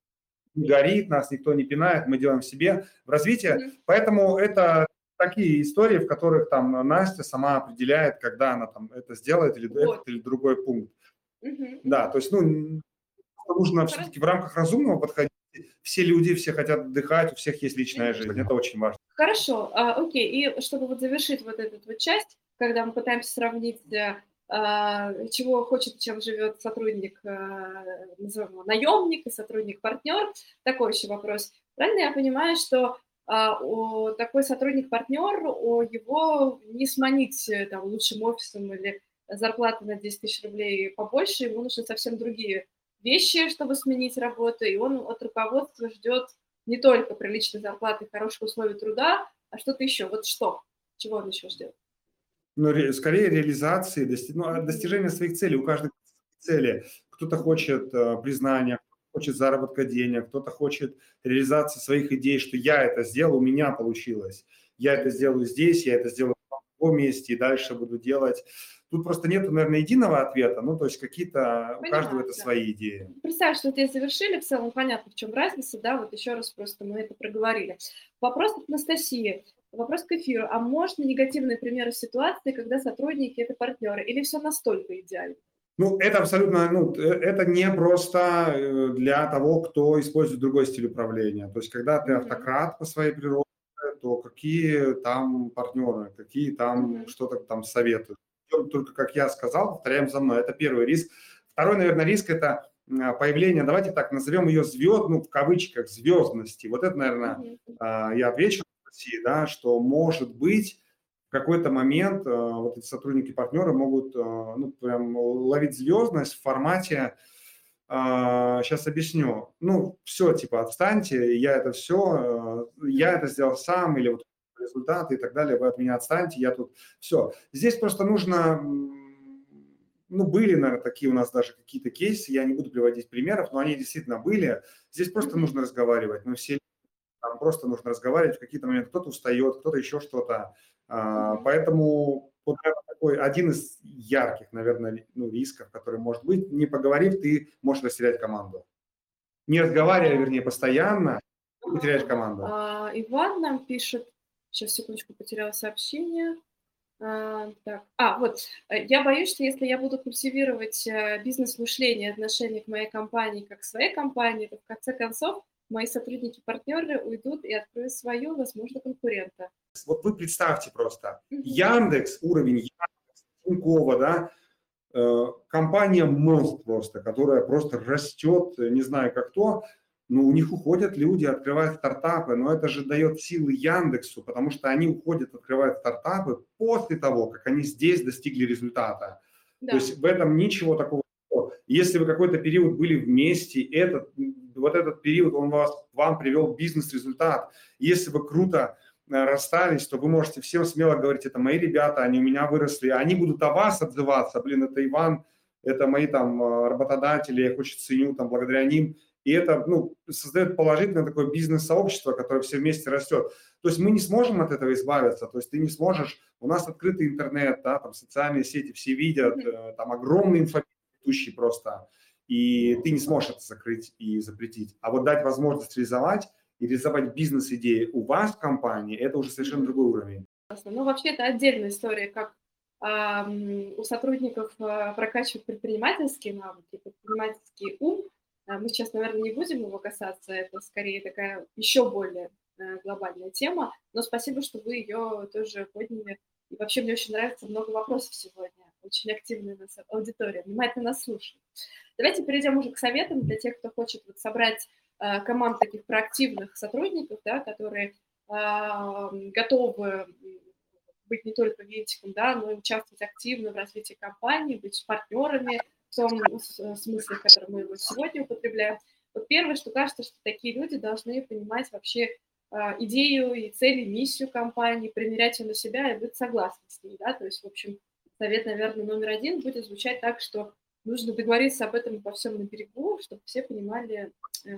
не 0.54 0.66
горит, 0.66 1.10
нас 1.10 1.30
никто 1.30 1.52
не 1.52 1.64
пинает, 1.64 2.06
мы 2.06 2.16
делаем 2.16 2.40
себе 2.40 2.86
в 3.04 3.10
развитии. 3.10 3.50
Mm-hmm. 3.50 3.72
Поэтому 3.84 4.38
это 4.38 4.86
такие 5.18 5.60
истории, 5.60 5.98
в 5.98 6.06
которых 6.06 6.48
там 6.48 6.88
Настя 6.88 7.22
сама 7.22 7.58
определяет, 7.58 8.18
когда 8.18 8.54
она 8.54 8.66
там 8.66 8.90
это 8.94 9.14
сделает 9.14 9.58
или 9.58 9.66
вот. 9.66 9.96
этот 9.96 10.08
или 10.08 10.20
другой 10.20 10.64
пункт. 10.64 10.94
Mm-hmm. 11.44 11.80
Да, 11.84 12.08
то 12.08 12.16
есть, 12.16 12.32
ну, 12.32 12.80
нужно 13.46 13.86
все-таки 13.86 14.20
в 14.20 14.24
рамках 14.24 14.56
разумного 14.56 15.00
подходить. 15.00 15.30
Все 15.82 16.02
люди, 16.02 16.34
все 16.34 16.52
хотят 16.52 16.80
отдыхать, 16.80 17.32
у 17.32 17.36
всех 17.36 17.62
есть 17.62 17.76
личная 17.76 18.14
жизнь. 18.14 18.40
Это 18.40 18.54
очень 18.54 18.78
важно. 18.78 18.98
Хорошо, 19.14 19.70
а, 19.74 19.94
окей. 19.94 20.28
И 20.28 20.60
чтобы 20.60 20.86
вот 20.86 21.00
завершить 21.00 21.42
вот 21.42 21.58
эту 21.58 21.80
вот 21.86 21.98
часть, 21.98 22.36
когда 22.58 22.84
мы 22.84 22.92
пытаемся 22.92 23.32
сравнить, 23.32 23.80
а, 24.48 25.12
чего 25.30 25.64
хочет, 25.64 25.98
чем 25.98 26.20
живет 26.20 26.60
сотрудник, 26.60 27.18
а, 27.24 27.84
назовем 28.18 28.50
его 28.50 28.64
наемник 28.64 29.26
и 29.26 29.30
сотрудник-партнер, 29.30 30.32
такой 30.62 30.92
еще 30.92 31.08
вопрос. 31.08 31.52
Правильно 31.76 32.00
я 32.00 32.12
понимаю, 32.12 32.56
что 32.56 32.98
а, 33.26 33.58
такой 34.14 34.42
сотрудник-партнер, 34.42 35.88
его 35.90 36.60
не 36.68 36.86
сманить 36.86 37.48
э, 37.48 37.66
там, 37.66 37.84
лучшим 37.84 38.22
офисом 38.22 38.72
или 38.74 39.00
зарплаты 39.28 39.86
на 39.86 39.94
10 39.94 40.20
тысяч 40.20 40.44
рублей 40.44 40.90
побольше, 40.90 41.44
ему 41.44 41.62
нужны 41.62 41.84
совсем 41.84 42.18
другие 42.18 42.66
вещи, 43.04 43.48
чтобы 43.50 43.74
сменить 43.76 44.16
работу, 44.16 44.64
и 44.64 44.76
он 44.76 44.96
от 45.06 45.22
руководства 45.22 45.88
ждет 45.90 46.28
не 46.66 46.78
только 46.78 47.14
приличной 47.14 47.60
зарплаты, 47.60 48.08
хороших 48.10 48.42
условий 48.42 48.74
труда, 48.74 49.30
а 49.50 49.58
что-то 49.58 49.84
еще. 49.84 50.08
Вот 50.08 50.26
что? 50.26 50.62
Чего 50.96 51.18
он 51.18 51.28
еще 51.28 51.48
ждет? 51.48 51.74
Ну, 52.56 52.92
скорее 52.92 53.28
реализации, 53.28 54.04
дости... 54.04 54.32
ну, 54.34 54.46
а 54.46 54.62
достижения 54.62 55.10
своих 55.10 55.34
целей. 55.34 55.56
У 55.56 55.64
каждого 55.64 55.92
цели. 56.38 56.84
Кто-то 57.10 57.36
хочет 57.36 57.92
э, 57.92 58.16
признания, 58.22 58.78
хочет 59.12 59.36
заработка 59.36 59.84
денег, 59.84 60.28
кто-то 60.28 60.50
хочет 60.50 60.96
реализации 61.22 61.80
своих 61.80 62.12
идей, 62.12 62.38
что 62.38 62.56
я 62.56 62.82
это 62.82 63.02
сделал, 63.02 63.36
у 63.36 63.40
меня 63.40 63.70
получилось. 63.72 64.44
Я 64.76 64.94
это 64.94 65.10
сделаю 65.10 65.46
здесь, 65.46 65.86
я 65.86 65.94
это 65.94 66.08
сделаю 66.08 66.34
другом 66.84 66.98
месте, 66.98 67.32
и 67.32 67.36
дальше 67.36 67.74
буду 67.74 67.98
делать. 67.98 68.44
Тут 68.90 69.04
просто 69.04 69.28
нет, 69.28 69.50
наверное, 69.50 69.80
единого 69.80 70.20
ответа, 70.20 70.60
ну, 70.60 70.78
то 70.78 70.84
есть 70.84 71.00
какие-то, 71.00 71.78
у 71.80 71.90
каждого 71.90 72.20
это 72.20 72.32
свои 72.32 72.70
идеи. 72.72 73.08
Представь, 73.22 73.58
что 73.58 73.70
здесь 73.70 73.92
завершили, 73.92 74.38
в 74.38 74.44
целом 74.44 74.70
понятно, 74.70 75.10
в 75.10 75.14
чем 75.14 75.32
разница, 75.34 75.80
да, 75.80 75.96
вот 75.98 76.12
еще 76.12 76.34
раз 76.34 76.50
просто 76.50 76.84
мы 76.84 77.00
это 77.00 77.14
проговорили. 77.14 77.78
Вопрос 78.20 78.52
от 78.52 78.68
Анастасии, 78.68 79.44
вопрос 79.72 80.04
к 80.04 80.12
эфиру. 80.12 80.46
А 80.48 80.60
можно 80.60 81.02
негативные 81.02 81.58
примеры 81.58 81.90
ситуации, 81.90 82.52
когда 82.52 82.78
сотрудники– 82.78 83.40
это 83.42 83.54
партнеры, 83.54 84.04
или 84.04 84.22
все 84.22 84.38
настолько 84.38 85.00
идеально? 85.00 85.36
Ну, 85.76 85.98
это 85.98 86.18
абсолютно, 86.18 86.70
ну, 86.70 86.94
э, 86.94 87.00
это 87.00 87.46
не 87.46 87.68
просто 87.72 88.54
э, 88.54 88.88
для 88.90 89.26
того, 89.26 89.62
кто 89.62 89.98
использует 89.98 90.40
другой 90.40 90.66
стиль 90.66 90.86
управления. 90.86 91.48
То 91.48 91.58
есть, 91.58 91.70
когда 91.72 91.98
ты 91.98 92.12
автократ 92.12 92.78
по 92.78 92.84
своей 92.84 93.10
природе, 93.12 93.44
то 94.04 94.18
какие 94.18 94.92
там 94.96 95.48
партнеры, 95.48 96.12
какие 96.14 96.50
там 96.50 96.92
mm-hmm. 96.92 97.08
что-то 97.08 97.36
там 97.36 97.64
советуют 97.64 98.18
только, 98.70 98.92
как 98.92 99.16
я 99.16 99.30
сказал, 99.30 99.70
повторяем 99.70 100.10
за 100.10 100.20
мной. 100.20 100.40
Это 100.40 100.52
первый 100.52 100.84
риск. 100.84 101.10
Второй, 101.54 101.78
наверное, 101.78 102.04
риск– 102.04 102.28
это 102.28 102.70
а, 103.00 103.14
появление, 103.14 103.64
давайте 103.64 103.92
так 103.92 104.12
назовем 104.12 104.46
ее 104.46 104.62
звезд, 104.62 105.08
ну, 105.08 105.22
в 105.22 105.30
кавычках, 105.30 105.88
звездности. 105.88 106.66
Вот 106.66 106.84
это, 106.84 106.94
наверное, 106.96 107.38
mm-hmm. 107.38 108.18
я 108.18 108.28
отвечу 108.28 108.62
да, 109.24 109.46
что 109.46 109.80
может 109.80 110.36
быть 110.36 110.82
в 111.28 111.30
какой-то 111.30 111.70
момент 111.70 112.26
а, 112.26 112.58
вот 112.58 112.76
эти 112.76 112.84
сотрудники-партнеры 112.84 113.72
могут 113.72 114.14
ну, 114.14 114.70
прям 114.78 115.16
ловить 115.16 115.78
звездность 115.78 116.34
в 116.34 116.42
формате, 116.42 117.14
сейчас 117.88 118.86
объясню, 118.86 119.54
ну, 119.60 119.98
все, 120.04 120.32
типа, 120.32 120.62
отстаньте, 120.62 121.36
я 121.36 121.52
это 121.56 121.72
все, 121.72 122.70
я 122.82 123.12
это 123.12 123.26
сделал 123.26 123.56
сам, 123.56 123.98
или 123.98 124.08
вот 124.08 124.24
результаты 124.58 125.14
и 125.14 125.18
так 125.18 125.34
далее, 125.34 125.58
вы 125.58 125.68
от 125.68 125.78
меня 125.78 125.94
отстаньте, 125.94 126.40
я 126.40 126.50
тут... 126.50 126.74
Все. 126.98 127.32
Здесь 127.52 127.76
просто 127.76 128.04
нужно... 128.04 128.60
Ну, 130.10 130.26
были, 130.26 130.54
наверное, 130.54 130.82
такие 130.82 131.10
у 131.10 131.14
нас 131.14 131.30
даже 131.32 131.54
какие-то 131.54 131.90
кейсы, 131.90 132.30
я 132.32 132.44
не 132.44 132.54
буду 132.54 132.70
приводить 132.70 133.10
примеров, 133.10 133.52
но 133.52 133.58
они 133.58 133.74
действительно 133.74 134.18
были. 134.18 134.62
Здесь 134.92 135.10
просто 135.10 135.38
нужно 135.38 135.62
разговаривать. 135.62 136.24
Мы 136.24 136.36
все 136.36 136.58
там 137.20 137.38
просто 137.38 137.66
нужно 137.66 137.90
разговаривать 137.90 138.36
в 138.36 138.40
какие-то 138.40 138.66
моменты. 138.66 138.90
Кто-то 138.90 139.08
устает, 139.08 139.58
кто-то 139.58 139.76
еще 139.76 139.98
что-то. 140.00 140.54
А, 140.88 141.36
поэтому 141.36 142.32
вот 142.44 142.56
такой 143.04 143.18
один 143.18 143.50
из 143.50 143.78
ярких, 143.82 144.52
наверное, 144.52 145.06
ну, 145.14 145.30
рисков, 145.30 145.70
который 145.70 146.00
может 146.00 146.24
быть. 146.24 146.50
Не 146.50 146.66
поговорив, 146.66 147.20
ты 147.20 147.50
можешь 147.62 147.84
растерять 147.84 148.18
команду. 148.18 148.64
Не 149.46 149.60
разговаривая, 149.60 150.16
вернее, 150.16 150.40
постоянно, 150.40 151.20
ты 151.62 151.80
теряешь 151.80 152.04
команду. 152.04 152.44
А, 152.46 152.90
Иван 152.94 153.42
нам 153.42 153.66
пишет, 153.66 154.08
сейчас 154.50 154.72
секундочку 154.72 155.12
потеряла 155.12 155.52
сообщение. 155.52 156.36
А, 157.00 157.52
так. 157.64 157.82
а, 157.98 158.18
вот, 158.18 158.38
я 158.70 159.04
боюсь, 159.04 159.34
что 159.34 159.44
если 159.44 159.66
я 159.66 159.76
буду 159.76 159.98
культивировать 159.98 160.86
э, 160.86 161.20
бизнес-мышление, 161.22 162.12
отношение 162.12 162.62
к 162.62 162.68
моей 162.68 162.88
компании 162.88 163.44
как 163.44 163.60
к 163.60 163.64
своей 163.64 163.92
компании, 163.94 164.46
то 164.46 164.56
в 164.56 164.66
конце 164.66 164.94
концов 164.94 165.44
мои 165.68 165.86
сотрудники-партнеры 165.86 167.02
уйдут 167.02 167.44
и 167.44 167.52
откроют 167.52 167.92
свою, 167.92 168.36
возможно, 168.36 168.80
конкурента. 168.80 169.50
Вот 169.86 170.04
вы 170.04 170.16
представьте 170.16 170.70
просто, 170.70 171.20
Яндекс, 171.30 172.18
уровень 172.22 172.58
Яндекс, 172.58 172.93
Тинькова, 173.44 173.98
да, 173.98 174.30
э, 174.94 175.26
компания 175.48 176.04
монстр 176.04 176.62
просто, 176.64 177.00
которая 177.00 177.42
просто 177.42 177.78
растет, 177.78 178.54
не 178.58 178.82
знаю 178.82 179.12
как 179.12 179.32
то, 179.32 179.64
но 180.08 180.22
у 180.22 180.32
них 180.32 180.52
уходят 180.52 180.96
люди, 180.96 181.24
открывают 181.24 181.76
стартапы, 181.76 182.36
но 182.36 182.52
это 182.52 182.68
же 182.68 182.84
дает 182.84 183.20
силы 183.20 183.52
Яндексу, 183.52 184.22
потому 184.22 184.50
что 184.50 184.68
они 184.68 184.86
уходят, 184.88 185.34
открывают 185.34 185.78
стартапы 185.78 186.44
после 186.58 186.96
того, 186.96 187.28
как 187.28 187.46
они 187.46 187.62
здесь 187.62 188.04
достигли 188.04 188.44
результата. 188.44 189.20
Да. 189.60 189.70
То 189.70 189.76
есть 189.76 189.98
в 189.98 190.04
этом 190.04 190.36
ничего 190.36 190.76
такого. 190.76 191.02
Если 191.66 191.96
вы 191.96 192.04
какой-то 192.04 192.36
период 192.36 192.76
были 192.76 192.96
вместе, 192.96 193.62
этот, 193.62 194.12
вот 194.54 194.74
этот 194.74 195.00
период, 195.00 195.32
он 195.32 195.48
вас, 195.48 195.72
вам 195.94 196.18
привел 196.18 196.52
бизнес-результат. 196.54 197.50
Если 197.78 198.10
вы 198.10 198.26
круто 198.26 198.76
Э, 198.76 198.83
расстались, 199.08 199.86
то 199.86 199.98
вы 199.98 200.08
можете 200.08 200.40
всем 200.40 200.64
смело 200.64 200.96
говорить, 200.96 201.26
это 201.26 201.38
мои 201.38 201.58
ребята, 201.58 202.02
они 202.02 202.18
у 202.18 202.22
меня 202.22 202.46
выросли, 202.46 202.88
они 202.88 203.14
будут 203.14 203.42
о 203.42 203.52
вас 203.52 203.82
отзываться, 203.82 204.40
блин, 204.40 204.64
это 204.64 204.84
Иван, 204.84 205.24
это 205.62 205.86
мои 205.86 206.06
там 206.06 206.42
э, 206.42 206.68
работодатели, 206.68 207.42
я 207.42 207.52
их 207.52 207.58
очень 207.58 207.78
ценю, 207.78 208.14
там, 208.14 208.28
благодаря 208.28 208.64
ним. 208.64 208.96
И 209.24 209.32
это 209.32 209.64
ну, 209.66 209.96
создает 210.10 210.54
положительное 210.56 211.04
такое 211.04 211.30
бизнес-сообщество, 211.30 212.12
которое 212.12 212.42
все 212.42 212.58
вместе 212.58 212.90
растет. 212.90 213.32
То 213.62 213.70
есть 213.70 213.78
мы 213.78 213.90
не 213.90 213.98
сможем 213.98 214.42
от 214.42 214.52
этого 214.52 214.74
избавиться, 214.74 215.26
то 215.26 215.38
есть 215.38 215.50
ты 215.50 215.58
не 215.58 215.68
сможешь, 215.68 216.18
у 216.40 216.46
нас 216.46 216.68
открытый 216.68 217.08
интернет, 217.08 217.60
да, 217.64 217.78
там 217.78 217.94
социальные 217.94 218.44
сети 218.44 218.72
все 218.72 218.94
видят, 218.94 219.38
э, 219.38 219.74
там 219.76 219.92
огромный 219.92 220.40
инфобиз 220.40 221.34
просто, 221.34 221.88
и 222.26 222.76
ты 222.82 222.90
не 222.90 222.98
сможешь 222.98 223.30
это 223.30 223.40
закрыть 223.40 223.94
и 223.98 224.20
запретить. 224.20 224.76
А 224.80 224.90
вот 224.90 225.04
дать 225.04 225.24
возможность 225.24 225.76
реализовать– 225.76 226.28
и 226.58 226.66
реализовать 226.66 227.14
бизнес-идеи 227.14 227.90
у 227.92 228.04
вас 228.04 228.34
в 228.34 228.38
компании, 228.38 228.96
это 228.96 229.18
уже 229.18 229.30
совершенно 229.30 229.64
другой 229.64 229.86
уровень. 229.86 230.26
Ну, 230.64 230.84
вообще, 230.84 231.10
это 231.10 231.24
отдельная 231.24 231.68
история, 231.68 232.06
как 232.06 232.34
э, 232.84 233.74
у 233.76 233.82
сотрудников 233.82 234.52
э, 234.60 234.92
прокачивать 234.94 235.46
предпринимательские 235.46 236.34
навыки, 236.34 236.80
предпринимательский 236.82 237.76
ум. 237.80 238.04
Э, 238.46 238.58
мы 238.58 238.68
сейчас, 238.68 238.92
наверное, 238.92 239.22
не 239.22 239.32
будем 239.32 239.58
его 239.58 239.78
касаться, 239.78 240.32
это 240.32 240.60
скорее 240.60 241.00
такая 241.00 241.46
еще 241.56 241.90
более 241.90 242.30
э, 242.58 242.78
глобальная 242.84 243.30
тема, 243.30 243.72
но 243.92 244.02
спасибо, 244.02 244.42
что 244.42 244.60
вы 244.60 244.76
ее 244.76 245.28
тоже 245.32 245.66
подняли. 245.72 246.18
И 246.50 246.56
вообще 246.56 246.82
мне 246.82 246.92
очень 246.92 247.14
нравится 247.14 247.46
много 247.46 247.70
вопросов 247.70 248.14
сегодня, 248.14 248.64
очень 248.82 249.10
активная 249.10 249.56
у 249.56 249.58
нас 249.58 249.76
аудитория, 249.88 250.42
внимательно 250.42 250.90
нас 250.90 251.02
слушает. 251.02 251.40
Давайте 251.96 252.22
перейдем 252.22 252.58
уже 252.58 252.70
к 252.70 252.78
советам 252.78 253.22
для 253.22 253.36
тех, 253.36 253.58
кто 253.58 253.70
хочет 253.70 254.02
вот 254.06 254.18
собрать 254.18 254.68
команд 254.98 255.58
таких 255.58 255.84
проактивных 255.84 256.56
сотрудников, 256.56 257.20
да, 257.24 257.40
которые 257.40 257.94
а, 258.28 259.10
готовы 259.12 260.06
быть 261.06 261.24
не 261.24 261.32
только 261.32 261.62
винтиком, 261.62 262.12
да, 262.12 262.34
но 262.34 262.50
и 262.50 262.54
участвовать 262.54 263.02
активно 263.02 263.52
в 263.52 263.56
развитии 263.56 263.94
компании, 263.94 264.56
быть 264.56 264.84
партнерами 264.86 265.60
в 265.90 265.96
том 265.96 266.38
смысле, 266.76 267.16
в 267.16 267.22
котором 267.22 267.52
мы 267.52 267.60
его 267.60 267.76
сегодня 267.76 268.22
употребляем. 268.22 268.78
Вот 269.12 269.28
первое, 269.28 269.54
что 269.54 269.70
кажется, 269.70 270.02
что 270.02 270.16
такие 270.24 270.54
люди 270.54 270.76
должны 270.76 271.22
понимать 271.22 271.70
вообще 271.70 272.16
а, 272.50 272.74
идею 272.78 273.34
и 273.34 273.50
цели, 273.50 273.84
миссию 273.84 274.28
компании, 274.30 274.88
примерять 274.88 275.38
ее 275.38 275.46
на 275.46 275.54
себя 275.54 275.94
и 275.94 275.98
быть 275.98 276.16
согласны 276.16 276.62
с 276.66 276.82
ней, 276.82 276.96
да, 276.98 277.12
то 277.12 277.24
есть, 277.24 277.42
в 277.42 277.46
общем, 277.46 277.78
совет, 278.18 278.46
наверное, 278.46 278.86
номер 278.86 279.10
один 279.10 279.40
будет 279.40 279.66
звучать 279.66 280.00
так, 280.00 280.20
что 280.20 280.54
нужно 280.84 281.14
договориться 281.14 281.64
об 281.64 281.74
этом 281.74 282.00
по 282.00 282.12
всем 282.12 282.38
на 282.38 282.44
берегу, 282.44 282.98
чтобы 283.02 283.22
все 283.24 283.42
понимали, 283.42 284.12
э, 284.44 284.50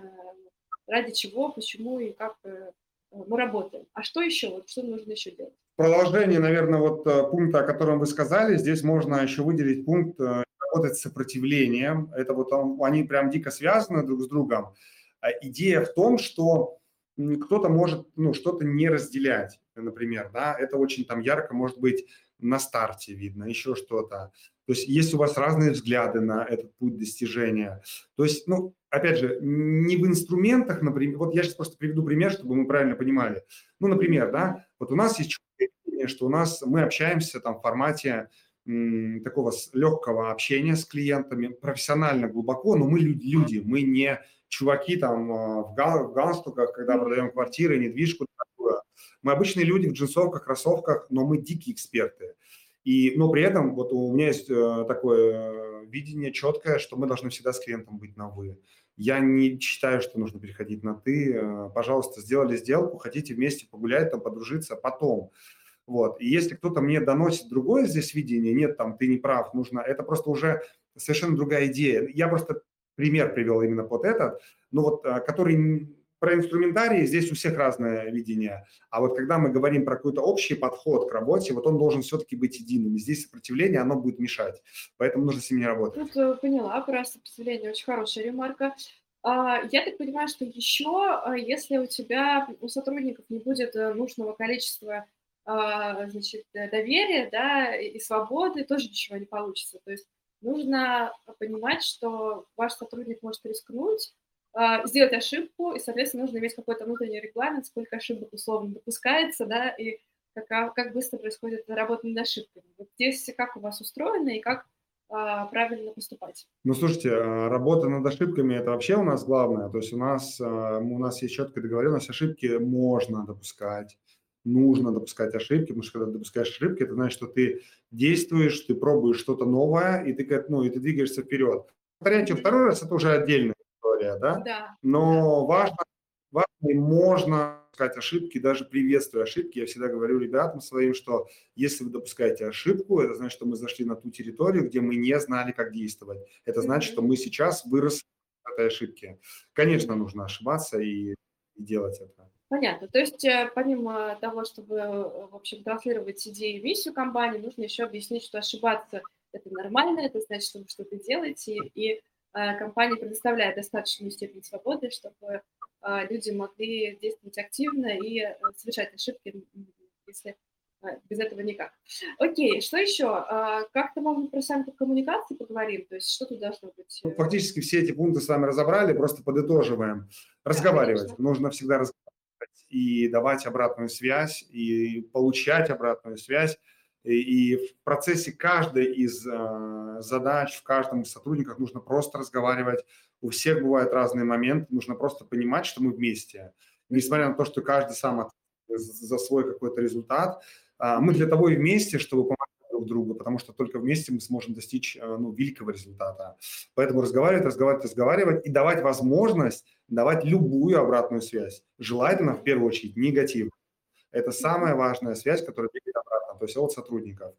ради 0.86 1.12
чего, 1.12 1.50
почему 1.50 2.00
и 2.00 2.12
как 2.12 2.36
э, 2.44 2.72
мы 3.10 3.36
работаем. 3.36 3.86
А 3.94 4.02
что 4.02 4.20
еще? 4.22 4.50
Вот 4.50 4.68
что 4.68 4.82
нужно 4.82 5.12
еще 5.12 5.30
делать? 5.30 5.54
Продолжение, 5.76 6.38
наверное, 6.38 6.80
вот 6.80 7.06
э, 7.06 7.30
пункта, 7.30 7.60
о 7.60 7.66
котором 7.66 7.98
вы 7.98 8.06
сказали, 8.06 8.56
здесь 8.56 8.82
можно 8.82 9.16
еще 9.16 9.42
выделить 9.42 9.84
пункт 9.84 10.18
работать 10.18 10.96
с 10.96 11.02
сопротивлением. 11.02 12.10
Это 12.14 12.34
вот 12.34 12.52
они 12.82 13.04
прям 13.04 13.30
дико 13.30 13.50
связаны 13.50 14.04
друг 14.04 14.22
с 14.22 14.28
другом. 14.28 14.74
А 15.20 15.30
идея 15.42 15.84
в 15.84 15.92
том, 15.94 16.18
что 16.18 16.78
кто-то 17.16 17.68
может 17.68 18.06
ну, 18.16 18.34
что-то 18.34 18.64
не 18.64 18.88
разделять, 18.88 19.58
например, 19.74 20.30
да, 20.32 20.56
это 20.58 20.76
очень 20.76 21.04
там 21.04 21.20
ярко 21.20 21.54
может 21.54 21.78
быть 21.78 22.06
на 22.38 22.58
старте 22.58 23.14
видно, 23.14 23.44
еще 23.44 23.74
что-то. 23.74 24.32
То 24.66 24.72
есть 24.72 24.88
есть 24.88 25.14
у 25.14 25.18
вас 25.18 25.37
разные 25.37 25.70
взгляды 25.70 26.20
на 26.20 26.44
этот 26.44 26.76
путь 26.76 26.98
достижения. 26.98 27.83
То 28.16 28.24
есть, 28.24 28.48
ну, 28.48 28.74
опять 28.90 29.18
же, 29.18 29.38
не 29.40 29.96
в 29.96 30.07
инструментах, 30.07 30.83
например, 30.83 31.18
вот 31.18 31.35
я 31.35 31.42
сейчас 31.42 31.55
просто 31.55 31.79
приведу 31.79 32.02
пример, 32.02 32.33
чтобы 32.33 32.57
мы 32.57 32.66
правильно 32.66 32.96
понимали. 32.96 33.42
Ну, 33.79 33.88
например, 33.88 34.33
да, 34.33 34.66
вот 34.79 34.90
у 34.90 34.96
нас 34.96 35.18
есть 35.18 35.38
что 36.07 36.26
у 36.26 36.29
нас 36.29 36.62
мы 36.64 36.83
общаемся 36.83 37.40
там 37.40 37.59
в 37.59 37.62
формате 37.62 38.29
м, 38.66 39.22
такого 39.22 39.52
легкого 39.72 40.31
общения 40.31 40.76
с 40.76 40.85
клиентами, 40.85 41.48
профессионально 41.48 42.29
глубоко, 42.29 42.76
но 42.76 42.87
мы 42.87 43.00
люди, 43.00 43.26
люди 43.26 43.62
мы 43.64 43.83
не 43.83 44.20
чуваки 44.48 44.96
там 44.96 45.33
а, 45.33 45.62
в, 45.62 45.74
гал, 45.74 46.09
в 46.09 46.12
галстуках, 46.12 46.72
когда 46.72 46.98
продаем 46.98 47.31
квартиры, 47.31 47.79
недвижку. 47.79 48.26
Мы 49.22 49.33
обычные 49.33 49.64
люди 49.64 49.88
в 49.88 49.92
джинсовках, 49.92 50.44
кроссовках, 50.44 51.07
но 51.11 51.26
мы 51.26 51.38
дикие 51.38 51.74
эксперты. 51.74 52.37
И, 52.87 53.14
но 53.16 53.29
при 53.31 53.42
этом 53.42 53.75
вот 53.75 53.92
у 53.92 54.12
меня 54.12 54.29
есть 54.29 54.49
э, 54.49 54.85
такое 54.87 55.83
видение 55.87 56.33
четкое, 56.33 56.79
что 56.79 56.96
мы 56.96 57.09
должны 57.09 57.31
всегда 57.31 57.53
с 57.53 57.59
клиентом 57.59 57.99
быть 57.99 58.16
на 58.16 58.29
«вы». 58.29 58.61
Я 58.96 59.18
не 59.18 59.59
считаю, 59.59 60.01
что 60.01 60.20
нужно 60.20 60.38
переходить 60.38 60.85
на 60.85 60.94
«ты». 60.94 61.35
Э, 61.35 61.68
пожалуйста, 61.75 62.20
сделали 62.20 62.57
сделку, 62.57 62.99
хотите 62.99 63.35
вместе 63.35 63.66
погулять, 63.68 64.12
там, 64.12 64.20
подружиться, 64.20 64.77
потом. 64.77 65.33
Вот. 65.88 66.20
И 66.20 66.29
если 66.29 66.55
кто-то 66.55 66.81
мне 66.81 67.01
доносит 67.01 67.49
другое 67.49 67.87
здесь 67.87 68.14
видение, 68.14 68.55
нет, 68.55 68.77
там, 68.77 68.96
ты 68.96 69.09
не 69.09 69.16
прав, 69.16 69.53
нужно, 69.53 69.81
это 69.81 70.05
просто 70.05 70.31
уже 70.31 70.62
совершенно 70.96 71.35
другая 71.35 71.66
идея. 71.66 72.09
Я 72.14 72.29
просто 72.29 72.62
пример 72.94 73.35
привел 73.35 73.62
именно 73.62 73.83
под 73.83 74.05
этот, 74.05 74.40
но 74.70 74.83
вот, 74.83 75.05
э, 75.05 75.18
который 75.27 75.95
про 76.26 76.34
инструментарий 76.34 77.06
здесь 77.06 77.30
у 77.30 77.36
всех 77.36 77.56
разное 77.56 78.10
видение. 78.10 78.66
А 78.90 79.00
вот 79.00 79.14
когда 79.14 79.38
мы 79.38 79.50
говорим 79.50 79.84
про 79.84 79.94
какой-то 79.94 80.22
общий 80.22 80.56
подход 80.56 81.08
к 81.08 81.14
работе, 81.14 81.54
вот 81.54 81.68
он 81.68 81.78
должен 81.78 82.02
все-таки 82.02 82.34
быть 82.34 82.58
единым. 82.58 82.98
Здесь 82.98 83.26
сопротивление, 83.26 83.78
оно 83.78 83.94
будет 83.94 84.18
мешать. 84.18 84.60
Поэтому 84.96 85.26
нужно 85.26 85.40
с 85.40 85.52
ними 85.52 85.62
работать. 85.62 86.02
Тут 86.02 86.16
э, 86.16 86.34
поняла 86.42 86.80
про 86.80 87.04
сопротивление. 87.04 87.70
Очень 87.70 87.84
хорошая 87.84 88.24
ремарка. 88.24 88.74
А, 89.22 89.60
я 89.70 89.84
так 89.84 89.98
понимаю, 89.98 90.26
что 90.26 90.44
еще, 90.44 91.20
а, 91.22 91.36
если 91.36 91.78
у 91.78 91.86
тебя, 91.86 92.48
у 92.60 92.66
сотрудников 92.66 93.24
не 93.28 93.38
будет 93.38 93.76
э, 93.76 93.94
нужного 93.94 94.32
количества 94.32 95.06
а, 95.44 96.10
значит, 96.10 96.44
доверия 96.52 97.28
да, 97.30 97.76
и 97.76 98.00
свободы, 98.00 98.64
тоже 98.64 98.88
ничего 98.88 99.16
не 99.16 99.26
получится. 99.26 99.78
То 99.84 99.92
есть 99.92 100.08
нужно 100.40 101.12
понимать, 101.38 101.84
что 101.84 102.46
ваш 102.56 102.72
сотрудник 102.72 103.22
может 103.22 103.46
рискнуть, 103.46 104.12
сделать 104.87 105.12
ошибку, 105.12 105.73
и, 105.73 105.81
соответственно, 105.81 106.25
нужно 106.25 106.38
иметь 106.38 106.55
какой-то 106.55 106.85
внутренний 106.85 107.21
регламент, 107.21 107.66
сколько 107.66 107.97
ошибок 107.97 108.33
условно 108.33 108.75
допускается, 108.75 109.45
да, 109.45 109.69
и 109.71 109.99
как, 110.37 110.51
а, 110.51 110.71
как 110.71 110.92
быстро 110.92 111.19
происходит 111.19 111.64
работа 111.69 112.07
над 112.07 112.19
ошибками. 112.19 112.66
Вот 112.79 112.88
здесь 112.95 113.29
как 113.37 113.57
у 113.57 113.61
вас 113.61 113.81
устроено 113.81 114.29
и 114.29 114.40
как 114.40 114.66
а, 115.09 115.47
правильно 115.47 115.92
поступать? 115.92 116.47
Ну, 116.64 116.75
слушайте, 116.75 117.11
а, 117.12 117.49
работа 117.49 117.88
над 117.88 118.05
ошибками– 118.07 118.55
это 118.57 118.71
вообще 118.71 118.97
у 118.97 119.03
нас 119.03 119.25
главное. 119.25 119.71
То 119.71 119.79
есть 119.79 119.92
у 119.92 119.97
нас, 119.97 120.40
у 120.40 120.99
нас 120.99 121.23
есть 121.23 121.35
четкая 121.35 121.62
договоренность, 121.62 122.11
ошибки 122.11 122.59
можно 122.59 123.25
допускать, 123.25 123.99
нужно 124.45 124.92
допускать 124.92 125.35
ошибки, 125.35 125.69
потому 125.69 125.83
что 125.83 125.99
когда 125.99 126.12
допускаешь 126.12 126.51
ошибки, 126.51 126.83
это 126.83 126.95
значит, 126.95 127.16
что 127.16 127.27
ты 127.27 127.62
действуешь, 127.90 128.61
ты 128.61 128.75
пробуешь 128.75 129.19
что-то 129.19 129.47
новое, 129.47 130.03
и 130.05 130.12
ты, 130.12 130.45
ну, 130.49 130.62
и 130.62 130.71
ты 130.71 130.81
двигаешься 130.81 131.23
вперед. 131.23 131.66
Повторяйте 131.99 132.35
второй 132.35 132.66
раз, 132.66 132.83
это 132.83 132.95
уже 132.95 133.11
отдельно 133.11 133.56
история, 133.96 134.18
да? 134.18 134.42
Да. 134.44 134.76
Но 134.82 135.46
важно, 135.46 135.76
важно 136.30 136.68
и 136.68 136.74
можно 136.74 137.62
допускать 137.64 137.96
ошибки, 137.96 138.38
даже 138.38 138.64
приветствуя 138.64 139.24
ошибки. 139.24 139.59
Я 139.59 139.66
всегда 139.66 139.88
говорю 139.88 140.18
ребятам 140.18 140.61
своим, 140.61 140.94
что 140.94 141.28
если 141.54 141.85
вы 141.85 141.90
допускаете 141.90 142.46
ошибку, 142.46 143.00
это 143.00 143.14
значит, 143.14 143.37
что 143.37 143.46
мы 143.46 143.56
зашли 143.56 143.85
на 143.85 143.96
ту 143.96 144.11
территорию, 144.11 144.66
где 144.66 144.80
мы 144.80 144.96
не 144.96 145.18
знали, 145.20 145.52
как 145.52 145.72
действовать. 145.72 146.20
Это 146.44 146.62
значит, 146.62 146.92
что 146.92 147.02
мы 147.02 147.16
сейчас 147.16 147.64
выросли 147.66 148.06
от 148.44 148.54
этой 148.54 148.68
ошибки. 148.68 149.20
Конечно, 149.52 149.94
нужно 149.94 150.24
ошибаться 150.24 150.78
и, 150.78 151.14
и 151.54 151.62
делать 151.62 152.00
это. 152.00 152.30
Понятно. 152.48 152.87
То 152.87 153.00
есть 153.00 153.24
э, 153.24 153.50
помимо 153.54 154.16
того, 154.20 154.44
чтобы, 154.44 154.76
в 155.30 155.35
общем, 155.35 155.64
транслировать 155.64 156.26
идею 156.28 156.61
и 156.61 156.62
миссию 156.62 156.94
компании, 156.94 157.38
нужно 157.38 157.64
еще 157.64 157.82
объяснить, 157.85 158.22
что 158.22 158.38
ошибаться– 158.38 159.02
это 159.32 159.52
нормально, 159.52 160.00
это 160.00 160.20
значит, 160.20 160.48
что 160.48 160.61
вы 160.61 160.68
что-то 160.68 160.96
делаете, 160.96 161.59
и 161.74 162.00
компания 162.59 162.96
предоставляет 162.96 163.57
достаточную 163.57 164.11
степень 164.11 164.42
свободы, 164.42 164.90
чтобы 164.90 165.42
люди 166.11 166.31
могли 166.31 166.96
действовать 166.96 167.38
активно 167.38 167.99
и 167.99 168.22
совершать 168.57 168.94
ошибки, 168.94 169.44
если 170.07 170.37
без 171.09 171.18
этого 171.18 171.40
никак. 171.40 171.72
Окей, 172.18 172.61
что 172.61 172.77
еще? 172.77 173.07
Как-то, 173.72 174.01
можно 174.01 174.29
про 174.29 174.40
сами 174.42 174.64
коммуникации 174.77 175.35
поговорим? 175.35 175.87
То 175.88 175.96
есть 175.96 176.11
что 176.11 176.27
тут 176.27 176.38
должно 176.38 176.70
быть? 176.77 177.01
Ну, 177.03 177.14
фактически 177.14 177.61
все 177.61 177.81
эти 177.81 177.92
пункты 177.92 178.20
с 178.20 178.29
вами 178.29 178.46
разобрали, 178.46 178.92
просто 178.92 179.22
подытоживаем. 179.22 180.09
Разговаривать. 180.44 181.09
Да, 181.09 181.14
Нужно 181.18 181.51
всегда 181.51 181.79
разговаривать 181.79 182.66
и 182.68 183.09
давать 183.09 183.46
обратную 183.46 183.88
связь, 183.88 184.42
и 184.51 185.01
получать 185.12 185.70
обратную 185.70 186.18
связь. 186.18 186.59
И, 187.07 187.57
в 187.57 187.85
процессе 187.85 188.33
каждой 188.33 188.92
из 188.92 189.27
э, 189.27 189.97
задач, 190.01 190.57
в 190.57 190.62
каждом 190.62 191.03
из 191.03 191.12
сотрудников 191.12 191.59
нужно 191.59 191.81
просто 191.81 192.19
разговаривать. 192.19 192.85
У 193.21 193.31
всех 193.31 193.62
бывают 193.62 193.92
разные 193.92 194.25
моменты, 194.25 194.66
нужно 194.71 194.95
просто 194.95 195.25
понимать, 195.25 195.66
что 195.66 195.83
мы 195.83 195.92
вместе. 195.92 196.53
Несмотря 196.88 197.29
на 197.29 197.35
то, 197.35 197.45
что 197.45 197.62
каждый 197.62 197.95
сам 197.95 198.29
за 198.69 199.19
свой 199.19 199.45
какой-то 199.45 199.81
результат, 199.81 200.42
а, 200.79 201.01
мы 201.01 201.14
для 201.14 201.27
того 201.27 201.49
и 201.49 201.57
вместе, 201.57 201.99
чтобы 201.99 202.25
помогать 202.25 202.71
друг 202.71 202.87
другу, 202.87 203.14
потому 203.14 203.38
что 203.38 203.53
только 203.53 203.79
вместе 203.79 204.12
мы 204.12 204.21
сможем 204.21 204.55
достичь 204.55 204.97
э, 204.97 205.16
ну, 205.19 205.33
великого 205.33 205.71
результата. 205.71 206.37
Поэтому 206.75 207.01
разговаривать, 207.01 207.47
разговаривать, 207.47 207.85
разговаривать 207.85 208.47
и 208.47 208.51
давать 208.51 208.83
возможность 208.83 209.64
давать 209.88 210.25
любую 210.25 210.81
обратную 210.81 211.23
связь. 211.23 211.62
Желательно, 211.79 212.35
в 212.35 212.42
первую 212.42 212.69
очередь, 212.69 212.97
негатив. 212.97 213.51
Это 214.12 214.33
самая 214.33 214.75
важная 214.75 215.14
связь, 215.14 215.45
которая 215.45 215.71
двигает 215.71 215.97
обратно, 215.97 216.38
то 216.38 216.45
есть 216.45 216.57
от 216.57 216.73
сотрудников. 216.73 217.35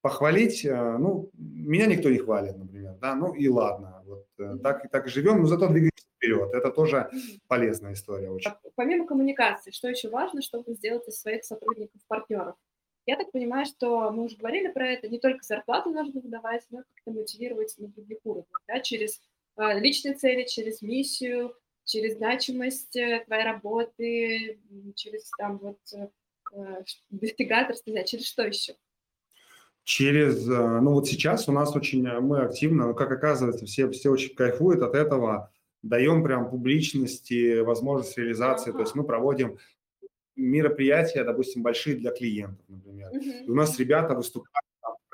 Похвалить, 0.00 0.64
э, 0.64 0.96
ну, 0.98 1.30
меня 1.34 1.86
никто 1.86 2.10
не 2.10 2.18
хвалит, 2.18 2.56
например, 2.56 2.94
да, 3.00 3.14
ну 3.14 3.34
и 3.34 3.48
ладно, 3.48 4.02
вот 4.06 4.26
э, 4.38 4.56
так, 4.62 4.90
так 4.90 5.06
и 5.06 5.10
живем, 5.10 5.40
но 5.40 5.46
зато 5.46 5.66
двигаемся 5.68 6.06
вперед. 6.16 6.54
Это 6.54 6.70
тоже 6.70 7.10
полезная 7.48 7.94
история 7.94 8.30
очень. 8.30 8.50
Помимо 8.74 9.06
коммуникации, 9.06 9.70
что 9.70 9.88
еще 9.88 10.08
важно, 10.08 10.42
чтобы 10.42 10.74
сделать 10.74 11.08
из 11.08 11.20
своих 11.20 11.44
сотрудников 11.44 12.00
партнеров? 12.06 12.54
Я 13.06 13.16
так 13.16 13.30
понимаю, 13.30 13.66
что 13.66 14.10
мы 14.10 14.24
уже 14.24 14.36
говорили 14.36 14.68
про 14.68 14.88
это, 14.88 15.08
не 15.08 15.20
только 15.20 15.44
зарплату 15.44 15.90
нужно 15.90 16.20
выдавать, 16.20 16.64
но 16.70 16.80
и 16.80 16.82
как-то 16.82 17.12
мотивировать 17.12 17.74
на 17.78 17.86
других 17.86 18.18
уровнях, 18.24 18.62
да, 18.66 18.80
через 18.80 19.20
э, 19.56 19.78
личные 19.78 20.14
цели, 20.14 20.44
через 20.44 20.82
миссию, 20.82 21.54
через 21.86 22.16
значимость 22.16 22.96
э, 22.96 23.24
твоей 23.26 23.44
работы, 23.44 24.60
через 24.94 25.30
там 25.38 25.58
вот 25.58 25.78
э, 25.94 26.82
достигаторство, 27.10 27.94
да, 27.94 28.02
через 28.02 28.26
что 28.26 28.42
еще? 28.42 28.74
Через, 29.84 30.48
э, 30.48 30.80
ну 30.80 30.94
вот 30.94 31.06
сейчас 31.06 31.48
у 31.48 31.52
нас 31.52 31.74
очень, 31.74 32.06
э, 32.06 32.20
мы 32.20 32.40
активно, 32.40 32.92
как 32.92 33.12
оказывается, 33.12 33.66
все, 33.66 33.88
все 33.90 34.10
очень 34.10 34.34
кайфуют 34.34 34.82
от 34.82 34.94
этого, 34.94 35.52
даем 35.82 36.24
прям 36.24 36.50
публичности, 36.50 37.60
возможность 37.60 38.18
реализации, 38.18 38.70
ага. 38.70 38.78
то 38.78 38.84
есть 38.84 38.96
мы 38.96 39.04
проводим 39.04 39.58
мероприятия, 40.34 41.24
допустим, 41.24 41.62
большие 41.62 41.96
для 41.96 42.10
клиентов, 42.10 42.64
например. 42.68 43.10
Uh-huh. 43.12 43.44
И 43.46 43.48
у 43.48 43.54
нас 43.54 43.78
ребята 43.78 44.14
выступают 44.14 44.65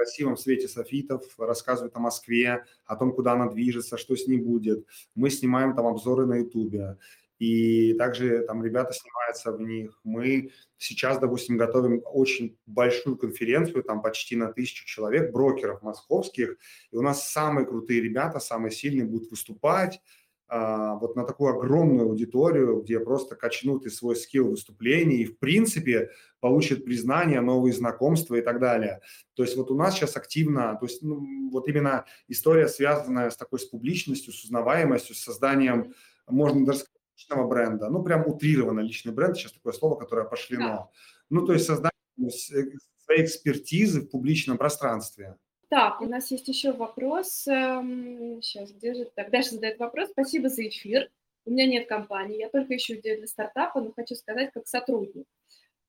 красивом 0.02 0.36
свете 0.36 0.68
софитов, 0.68 1.22
рассказывают 1.38 1.96
о 1.96 2.00
Москве, 2.00 2.64
о 2.86 2.96
том, 2.96 3.12
куда 3.12 3.32
она 3.32 3.48
движется, 3.48 3.96
что 3.96 4.16
с 4.16 4.26
ней 4.26 4.38
будет. 4.38 4.86
Мы 5.14 5.30
снимаем 5.30 5.74
там 5.74 5.86
обзоры 5.86 6.26
на 6.26 6.38
Ютубе. 6.38 6.98
И 7.38 7.94
также 7.94 8.44
там 8.46 8.64
ребята 8.64 8.92
снимаются 8.92 9.52
в 9.52 9.60
них. 9.60 10.00
Мы 10.04 10.50
сейчас, 10.78 11.18
допустим, 11.18 11.56
готовим 11.56 12.00
очень 12.04 12.56
большую 12.66 13.16
конференцию, 13.16 13.82
там 13.82 14.00
почти 14.00 14.36
на 14.36 14.52
тысячу 14.52 14.86
человек, 14.86 15.32
брокеров 15.32 15.82
московских. 15.82 16.56
И 16.92 16.96
у 16.96 17.02
нас 17.02 17.28
самые 17.32 17.66
крутые 17.66 18.00
ребята, 18.00 18.38
самые 18.38 18.70
сильные 18.70 19.06
будут 19.06 19.30
выступать 19.30 20.00
вот 20.48 21.16
на 21.16 21.24
такую 21.24 21.54
огромную 21.54 22.08
аудиторию, 22.08 22.82
где 22.82 23.00
просто 23.00 23.36
качнут 23.36 23.86
и 23.86 23.90
свой 23.90 24.16
скилл 24.16 24.50
выступления 24.50 25.16
и, 25.16 25.24
в 25.24 25.38
принципе, 25.38 26.10
получат 26.40 26.84
признание, 26.84 27.40
новые 27.40 27.72
знакомства 27.72 28.34
и 28.34 28.42
так 28.42 28.60
далее. 28.60 29.00
То 29.34 29.42
есть 29.42 29.56
вот 29.56 29.70
у 29.70 29.74
нас 29.74 29.94
сейчас 29.94 30.16
активно, 30.16 30.76
то 30.78 30.86
есть 30.86 31.02
ну, 31.02 31.50
вот 31.50 31.68
именно 31.68 32.04
история, 32.28 32.68
связанная 32.68 33.30
с 33.30 33.36
такой 33.36 33.60
с 33.60 33.64
публичностью, 33.64 34.32
с 34.32 34.44
узнаваемостью, 34.44 35.14
с 35.14 35.20
созданием, 35.20 35.94
можно 36.26 36.66
даже 36.66 36.80
сказать, 36.80 37.02
личного 37.16 37.48
бренда. 37.48 37.88
Ну, 37.88 38.02
прям 38.02 38.26
утрированно 38.26 38.80
личный 38.80 39.12
бренд, 39.12 39.36
сейчас 39.36 39.52
такое 39.52 39.72
слово, 39.72 39.96
которое 39.96 40.26
пошлено. 40.26 40.68
Да. 40.68 40.88
Ну, 41.30 41.46
то 41.46 41.52
есть 41.52 41.66
создание 41.66 41.92
своей 42.18 43.24
экспертизы 43.24 44.02
в 44.02 44.10
публичном 44.10 44.58
пространстве. 44.58 45.36
Так, 45.72 46.02
у 46.02 46.04
нас 46.04 46.30
есть 46.30 46.46
еще 46.48 46.72
вопрос. 46.72 47.44
Сейчас, 47.44 48.70
эм, 48.70 48.76
где 48.76 48.92
же? 48.92 49.10
Так, 49.14 49.30
Даша 49.30 49.54
задает 49.54 49.78
вопрос. 49.78 50.10
Спасибо 50.10 50.50
за 50.50 50.68
эфир. 50.68 51.10
У 51.46 51.50
меня 51.50 51.66
нет 51.66 51.88
компании, 51.88 52.40
я 52.40 52.50
только 52.50 52.76
ищу 52.76 52.96
идею 52.96 53.16
для 53.16 53.26
стартапа, 53.26 53.80
но 53.80 53.90
хочу 53.90 54.14
сказать, 54.14 54.50
как 54.52 54.66
сотрудник. 54.66 55.26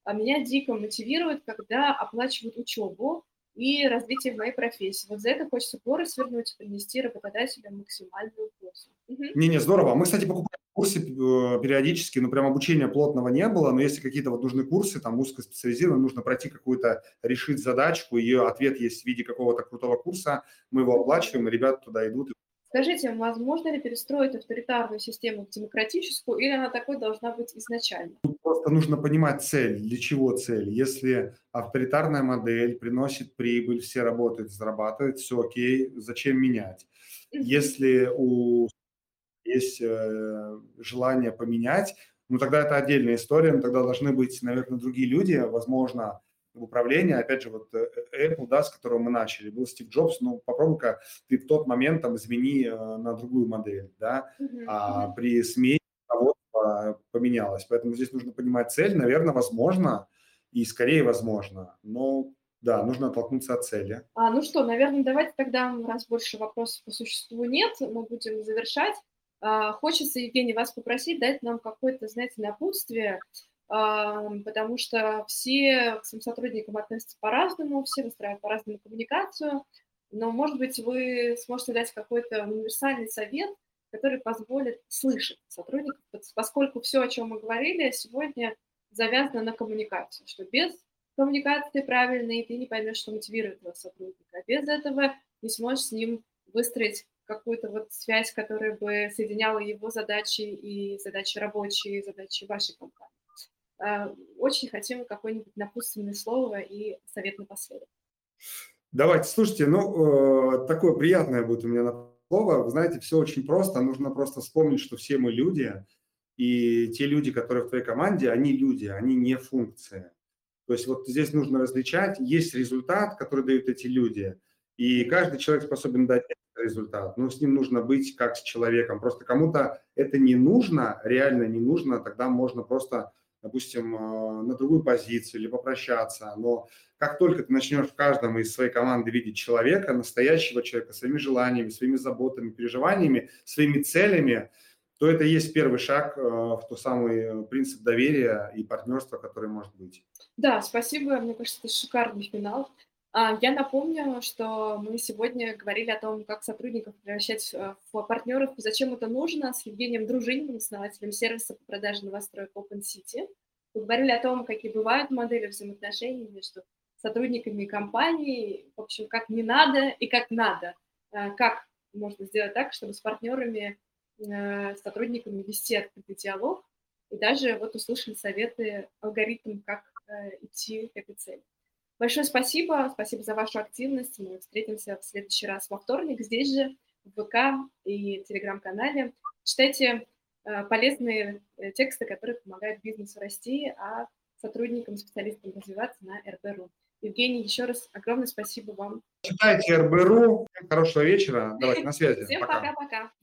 А 0.06 0.14
меня 0.14 0.42
дико 0.42 0.74
мотивирует, 0.74 1.44
когда 1.46 1.94
оплачивают 1.94 2.56
учебу 2.56 3.26
и 3.56 3.86
развитие 3.86 4.36
моей 4.36 4.54
профессии. 4.54 5.06
Вот 5.10 5.20
за 5.20 5.32
это 5.32 5.50
хочется 5.50 5.78
горы 5.84 6.06
свернуть 6.06 6.54
и 6.54 6.58
принести 6.64 7.02
работодателям 7.02 7.80
максимальную 7.80 8.52
пользу. 8.62 8.88
Не-не, 9.36 9.60
здорово. 9.60 9.96
Мы, 9.96 10.06
кстати, 10.06 10.24
покупаем 10.24 10.63
курсы 10.74 11.00
э, 11.00 11.60
периодически, 11.62 12.20
но 12.20 12.30
прям 12.30 12.48
обучения 12.48 12.88
плотного 12.88 13.30
не 13.30 13.48
было, 13.48 13.72
но 13.72 13.82
если 13.82 14.02
какие-то 14.02 14.32
вот 14.32 14.44
нужны 14.44 14.64
курсы, 14.64 15.00
там 15.00 15.20
узкоспециализированные, 15.20 16.02
нужно 16.02 16.22
пройти 16.22 16.50
какую-то, 16.50 17.04
решить 17.22 17.64
задачку, 17.64 18.18
ее 18.18 18.48
ответ 18.48 18.80
есть 18.80 19.04
в 19.04 19.06
виде 19.06 19.24
какого-то 19.24 19.64
крутого 19.64 19.96
курса, 19.96 20.44
мы 20.72 20.82
его 20.82 21.00
оплачиваем, 21.00 21.48
и 21.48 21.52
ребята 21.52 21.82
туда 21.86 22.08
идут. 22.08 22.32
Скажите, 22.68 23.14
возможно 23.14 23.72
ли 23.72 23.80
перестроить 23.80 24.34
авторитарную 24.34 25.00
систему 25.00 25.46
в 25.46 25.50
демократическую, 25.52 26.40
или 26.40 26.50
она 26.50 26.72
такой 26.72 26.98
должна 26.98 27.32
быть 27.32 27.56
изначально? 27.56 28.16
Тут 28.24 28.42
просто 28.42 28.72
нужно 28.72 28.98
понимать 28.98 29.44
цель, 29.44 29.80
для 29.80 29.98
чего 29.98 30.36
цель. 30.36 30.70
Если 30.72 31.36
авторитарная 31.52 32.24
модель 32.24 32.80
приносит 32.80 33.36
прибыль, 33.36 33.80
все 33.80 34.02
работают, 34.02 34.52
зарабатывают, 34.52 35.20
все 35.20 35.40
окей, 35.40 35.94
зачем 35.98 36.42
менять? 36.42 36.88
Если 37.32 38.10
у 38.12 38.68
есть 39.44 39.82
э, 39.82 40.60
желание 40.78 41.32
поменять, 41.32 41.96
ну 42.30 42.38
тогда 42.38 42.62
это 42.62 42.76
отдельная 42.76 43.16
история, 43.16 43.52
но 43.52 43.62
тогда 43.62 43.84
должны 43.84 44.12
быть, 44.12 44.42
наверное, 44.42 44.80
другие 44.80 45.08
люди, 45.08 45.36
возможно, 45.36 46.22
в 46.54 46.64
управлении, 46.64 47.14
опять 47.14 47.42
же, 47.42 47.50
вот 47.50 47.74
э, 47.74 47.90
Apple, 48.16 48.48
да, 48.48 48.64
с 48.64 48.70
которого 48.70 49.00
мы 49.00 49.12
начали, 49.12 49.50
был 49.50 49.66
Стив 49.66 49.90
Джобс, 49.90 50.22
ну, 50.22 50.42
попробуй-ка 50.46 51.00
ты 51.28 51.38
в 51.38 51.48
тот 51.48 51.68
момент 51.68 52.02
там 52.02 52.16
измени 52.16 52.66
э, 52.66 52.76
на 52.76 53.14
другую 53.14 53.48
модель, 53.48 53.92
да, 54.00 54.32
а 54.68 55.10
при 55.10 55.42
смене 55.44 55.80
руководства 56.08 57.00
поменялось. 57.12 57.66
Поэтому 57.66 57.96
здесь 57.96 58.12
нужно 58.12 58.32
понимать 58.32 58.72
цель, 58.72 58.96
наверное, 58.96 59.34
возможно, 59.34 60.08
и 60.52 60.64
скорее 60.66 61.04
возможно, 61.04 61.78
но 61.82 62.32
да, 62.62 62.84
нужно 62.84 63.08
оттолкнуться 63.08 63.56
от 63.56 63.66
цели. 63.66 64.08
А, 64.14 64.30
ну 64.30 64.42
что, 64.42 64.64
наверное, 64.64 65.04
давайте 65.04 65.34
тогда, 65.36 65.76
раз 65.86 66.08
больше 66.08 66.38
вопросов 66.38 66.84
по 66.86 66.92
существу 66.92 67.44
нет, 67.46 67.74
мы 67.82 68.04
будем 68.04 68.44
завершать. 68.44 68.96
А, 69.46 69.74
хочется, 69.74 70.22
Евгений, 70.22 70.54
вас 70.54 70.72
попросить 70.72 71.20
дать 71.20 71.44
нам 71.44 71.60
какое-то, 71.60 72.08
знаете, 72.08 72.36
напутствие, 72.38 73.20
а, 73.68 74.30
потому 74.46 74.78
что 74.78 75.26
все 75.28 75.98
к 76.02 76.06
своим 76.06 76.22
сотрудникам 76.22 76.78
относятся 76.78 77.18
по-разному, 77.20 77.84
все 77.84 78.04
выстраивают 78.04 78.42
по-разному 78.42 78.80
коммуникацию, 78.80 79.66
но, 80.12 80.32
может 80.32 80.58
быть, 80.58 80.80
вы 80.80 81.36
сможете 81.38 81.74
дать 81.74 81.92
какой-то 81.92 82.44
универсальный 82.44 83.10
совет, 83.10 83.54
который 83.92 84.22
позволит 84.22 84.82
слышать 84.88 85.40
сотрудников, 85.50 86.00
поскольку 86.36 86.80
все, 86.80 87.02
о 87.02 87.10
чем 87.10 87.28
мы 87.28 87.40
говорили 87.42 87.92
сегодня, 87.92 88.56
завязано 88.92 89.44
на 89.44 89.52
коммуникацию, 89.52 90.26
что 90.26 90.46
без 90.46 90.72
коммуникации 91.18 91.82
правильной 91.82 92.44
ты 92.44 92.56
не 92.56 92.66
поймешь, 92.66 92.98
что 92.98 93.12
мотивирует 93.12 93.60
твоего 93.60 93.76
сотрудника, 93.76 94.24
а 94.32 94.44
без 94.48 94.70
этого 94.70 95.16
не 95.42 95.50
сможешь 95.50 95.88
с 95.88 95.92
ним 95.92 96.24
выстроить 96.54 97.06
какую-то 97.34 97.70
вот 97.70 97.92
связь, 97.92 98.32
которая 98.32 98.78
бы 98.78 99.10
соединяла 99.16 99.60
его 99.60 99.90
задачи 99.90 100.42
и 100.42 101.00
задачи 101.00 101.38
рабочие, 101.40 102.00
и 102.00 102.04
задачи 102.04 102.46
вашей 102.46 102.76
компании. 102.76 103.14
А, 103.80 104.14
очень 104.38 104.70
хотим 104.70 105.06
какое-нибудь 105.06 105.56
напутственное 105.56 106.14
слово 106.14 106.60
и 106.60 106.98
совет 107.14 107.38
напоследок. 107.38 107.90
Давайте, 108.92 109.28
слушайте, 109.28 109.66
ну, 109.66 110.64
э, 110.64 110.68
такое 110.68 110.94
приятное 110.94 111.44
будет 111.44 111.66
у 111.66 111.68
меня 111.68 111.92
слово. 112.28 112.64
Вы 112.64 112.70
знаете, 112.70 113.00
все 113.00 113.18
очень 113.18 113.46
просто. 113.46 113.82
Нужно 113.82 114.12
просто 114.12 114.42
вспомнить, 114.42 114.80
что 114.80 114.98
все 114.98 115.18
мы 115.18 115.32
люди, 115.32 115.84
и 116.38 116.90
те 116.90 117.06
люди, 117.06 117.32
которые 117.32 117.66
в 117.66 117.70
твоей 117.70 117.84
команде, 117.84 118.30
они 118.30 118.54
люди, 118.54 118.86
они 118.86 119.16
не 119.16 119.38
функции. 119.38 120.12
То 120.66 120.74
есть 120.74 120.88
вот 120.88 121.08
здесь 121.08 121.34
нужно 121.34 121.60
различать. 121.60 122.20
Есть 122.20 122.54
результат, 122.54 123.18
который 123.18 123.46
дают 123.46 123.68
эти 123.68 123.88
люди, 123.88 124.40
и 124.78 125.04
каждый 125.06 125.40
человек 125.40 125.66
способен 125.66 126.08
дать 126.08 126.24
результат. 126.56 127.18
Но 127.18 127.30
с 127.30 127.42
ним 127.42 127.56
нужно 127.56 127.82
быть 127.82 128.16
как 128.16 128.36
с 128.36 128.42
человеком. 128.42 129.00
Просто 129.00 129.26
кому-то 129.26 129.82
это 129.96 130.18
не 130.18 130.36
нужно, 130.36 131.02
реально 131.04 131.44
не 131.44 131.60
нужно, 131.60 132.00
тогда 132.00 132.30
можно 132.30 132.64
просто 132.64 133.12
допустим, 133.44 133.94
э, 133.94 134.42
на 134.44 134.56
другую 134.56 134.84
позицию 134.84 135.42
или 135.42 135.48
попрощаться. 135.48 136.34
Но 136.38 136.68
как 136.98 137.20
только 137.20 137.44
ты 137.44 137.52
начнешь 137.52 137.88
в 137.88 137.94
каждом 137.94 138.40
из 138.40 138.54
своей 138.54 138.72
команды 138.72 139.12
видеть 139.12 139.36
человека, 139.36 139.94
настоящего 139.94 140.64
человека, 140.64 140.94
своими 140.94 141.18
желаниями, 141.18 141.70
своими 141.70 141.98
заботами, 141.98 142.52
переживаниями, 142.52 143.30
своими 143.44 143.84
целями, 143.84 144.50
то 144.98 145.10
это 145.10 145.26
и 145.26 145.30
есть 145.30 145.54
первый 145.54 145.80
шаг 145.80 146.16
в 146.16 146.62
тот 146.70 146.80
самый 146.80 147.46
принцип 147.48 147.82
доверия 147.82 148.54
и 148.56 148.64
партнерства, 148.64 149.18
который 149.18 149.50
может 149.50 149.76
быть. 149.76 150.06
Да, 150.38 150.62
спасибо. 150.62 151.20
Мне 151.20 151.34
кажется, 151.34 151.60
это 151.62 151.74
шикарный 151.74 152.30
финал. 152.32 152.72
А, 153.16 153.38
я 153.44 153.52
напомню, 153.52 154.24
что 154.24 154.80
мы 154.80 154.98
сегодня 154.98 155.56
говорили 155.56 155.92
о 155.92 156.00
том, 156.00 156.24
как 156.24 156.44
сотрудников 156.44 156.96
превращать 156.96 157.54
э, 157.54 157.76
в 157.92 158.02
партнеров, 158.02 158.56
зачем 158.58 158.92
это 158.92 159.06
нужно, 159.06 159.54
с 159.54 159.68
Евгением 159.68 160.08
Дружининым, 160.08 160.56
основателем 160.56 161.12
сервиса 161.12 161.54
по 161.54 161.64
продаже 161.66 162.06
новостроек 162.06 162.50
Open 162.56 162.82
City. 162.82 163.28
Мы 163.76 163.82
говорили 163.82 164.10
о 164.10 164.20
том, 164.20 164.46
какие 164.46 164.72
бывают 164.72 165.12
модели 165.12 165.46
взаимоотношений 165.46 166.28
между 166.28 166.64
сотрудниками 167.04 167.66
компании, 167.66 168.66
в 168.76 168.82
общем, 168.82 169.08
как 169.08 169.30
не 169.30 169.44
надо 169.44 169.90
и 169.90 170.08
как 170.08 170.32
надо, 170.32 170.74
э, 171.12 171.30
как 171.36 171.68
можно 171.94 172.26
сделать 172.26 172.56
так, 172.56 172.74
чтобы 172.74 172.96
с 172.96 173.00
партнерами, 173.00 173.78
э, 174.18 174.76
с 174.76 174.82
сотрудниками 174.82 175.44
вести 175.44 175.76
открытый 175.76 176.16
диалог, 176.16 176.66
и 177.12 177.18
даже 177.18 177.60
вот 177.60 177.76
услышали 177.76 178.16
советы, 178.16 178.90
алгоритм, 179.02 179.60
как 179.60 179.84
идти 180.42 180.88
к 180.88 180.98
этой 180.98 181.14
цели. 181.14 181.44
Большое 182.04 182.26
спасибо, 182.26 182.90
спасибо 182.92 183.24
за 183.24 183.34
вашу 183.34 183.60
активность. 183.60 184.20
Мы 184.20 184.38
встретимся 184.38 184.98
в 184.98 185.06
следующий 185.06 185.48
раз 185.48 185.70
во 185.70 185.80
вторник 185.80 186.20
здесь 186.20 186.54
же, 186.54 186.76
в 187.06 187.24
ВК 187.24 187.66
и 187.86 188.22
Телеграм-канале. 188.28 189.14
Читайте 189.46 190.06
э, 190.44 190.64
полезные 190.66 191.42
э, 191.56 191.72
тексты, 191.72 192.04
которые 192.06 192.42
помогают 192.42 192.82
бизнесу 192.82 193.22
расти, 193.22 193.70
а 193.78 194.08
сотрудникам, 194.42 194.98
специалистам 194.98 195.54
развиваться 195.56 195.98
на 196.02 196.22
РБРУ. 196.30 196.70
Евгений, 197.00 197.42
еще 197.42 197.64
раз 197.64 197.90
огромное 197.94 198.28
спасибо 198.28 198.74
вам. 198.74 199.02
Читайте 199.22 199.78
РБРУ. 199.78 200.46
Хорошего 200.70 201.04
вечера. 201.04 201.56
Давайте 201.58 201.86
на 201.86 201.94
связи. 201.94 202.26
Всем 202.26 202.42
пока-пока. 202.42 203.14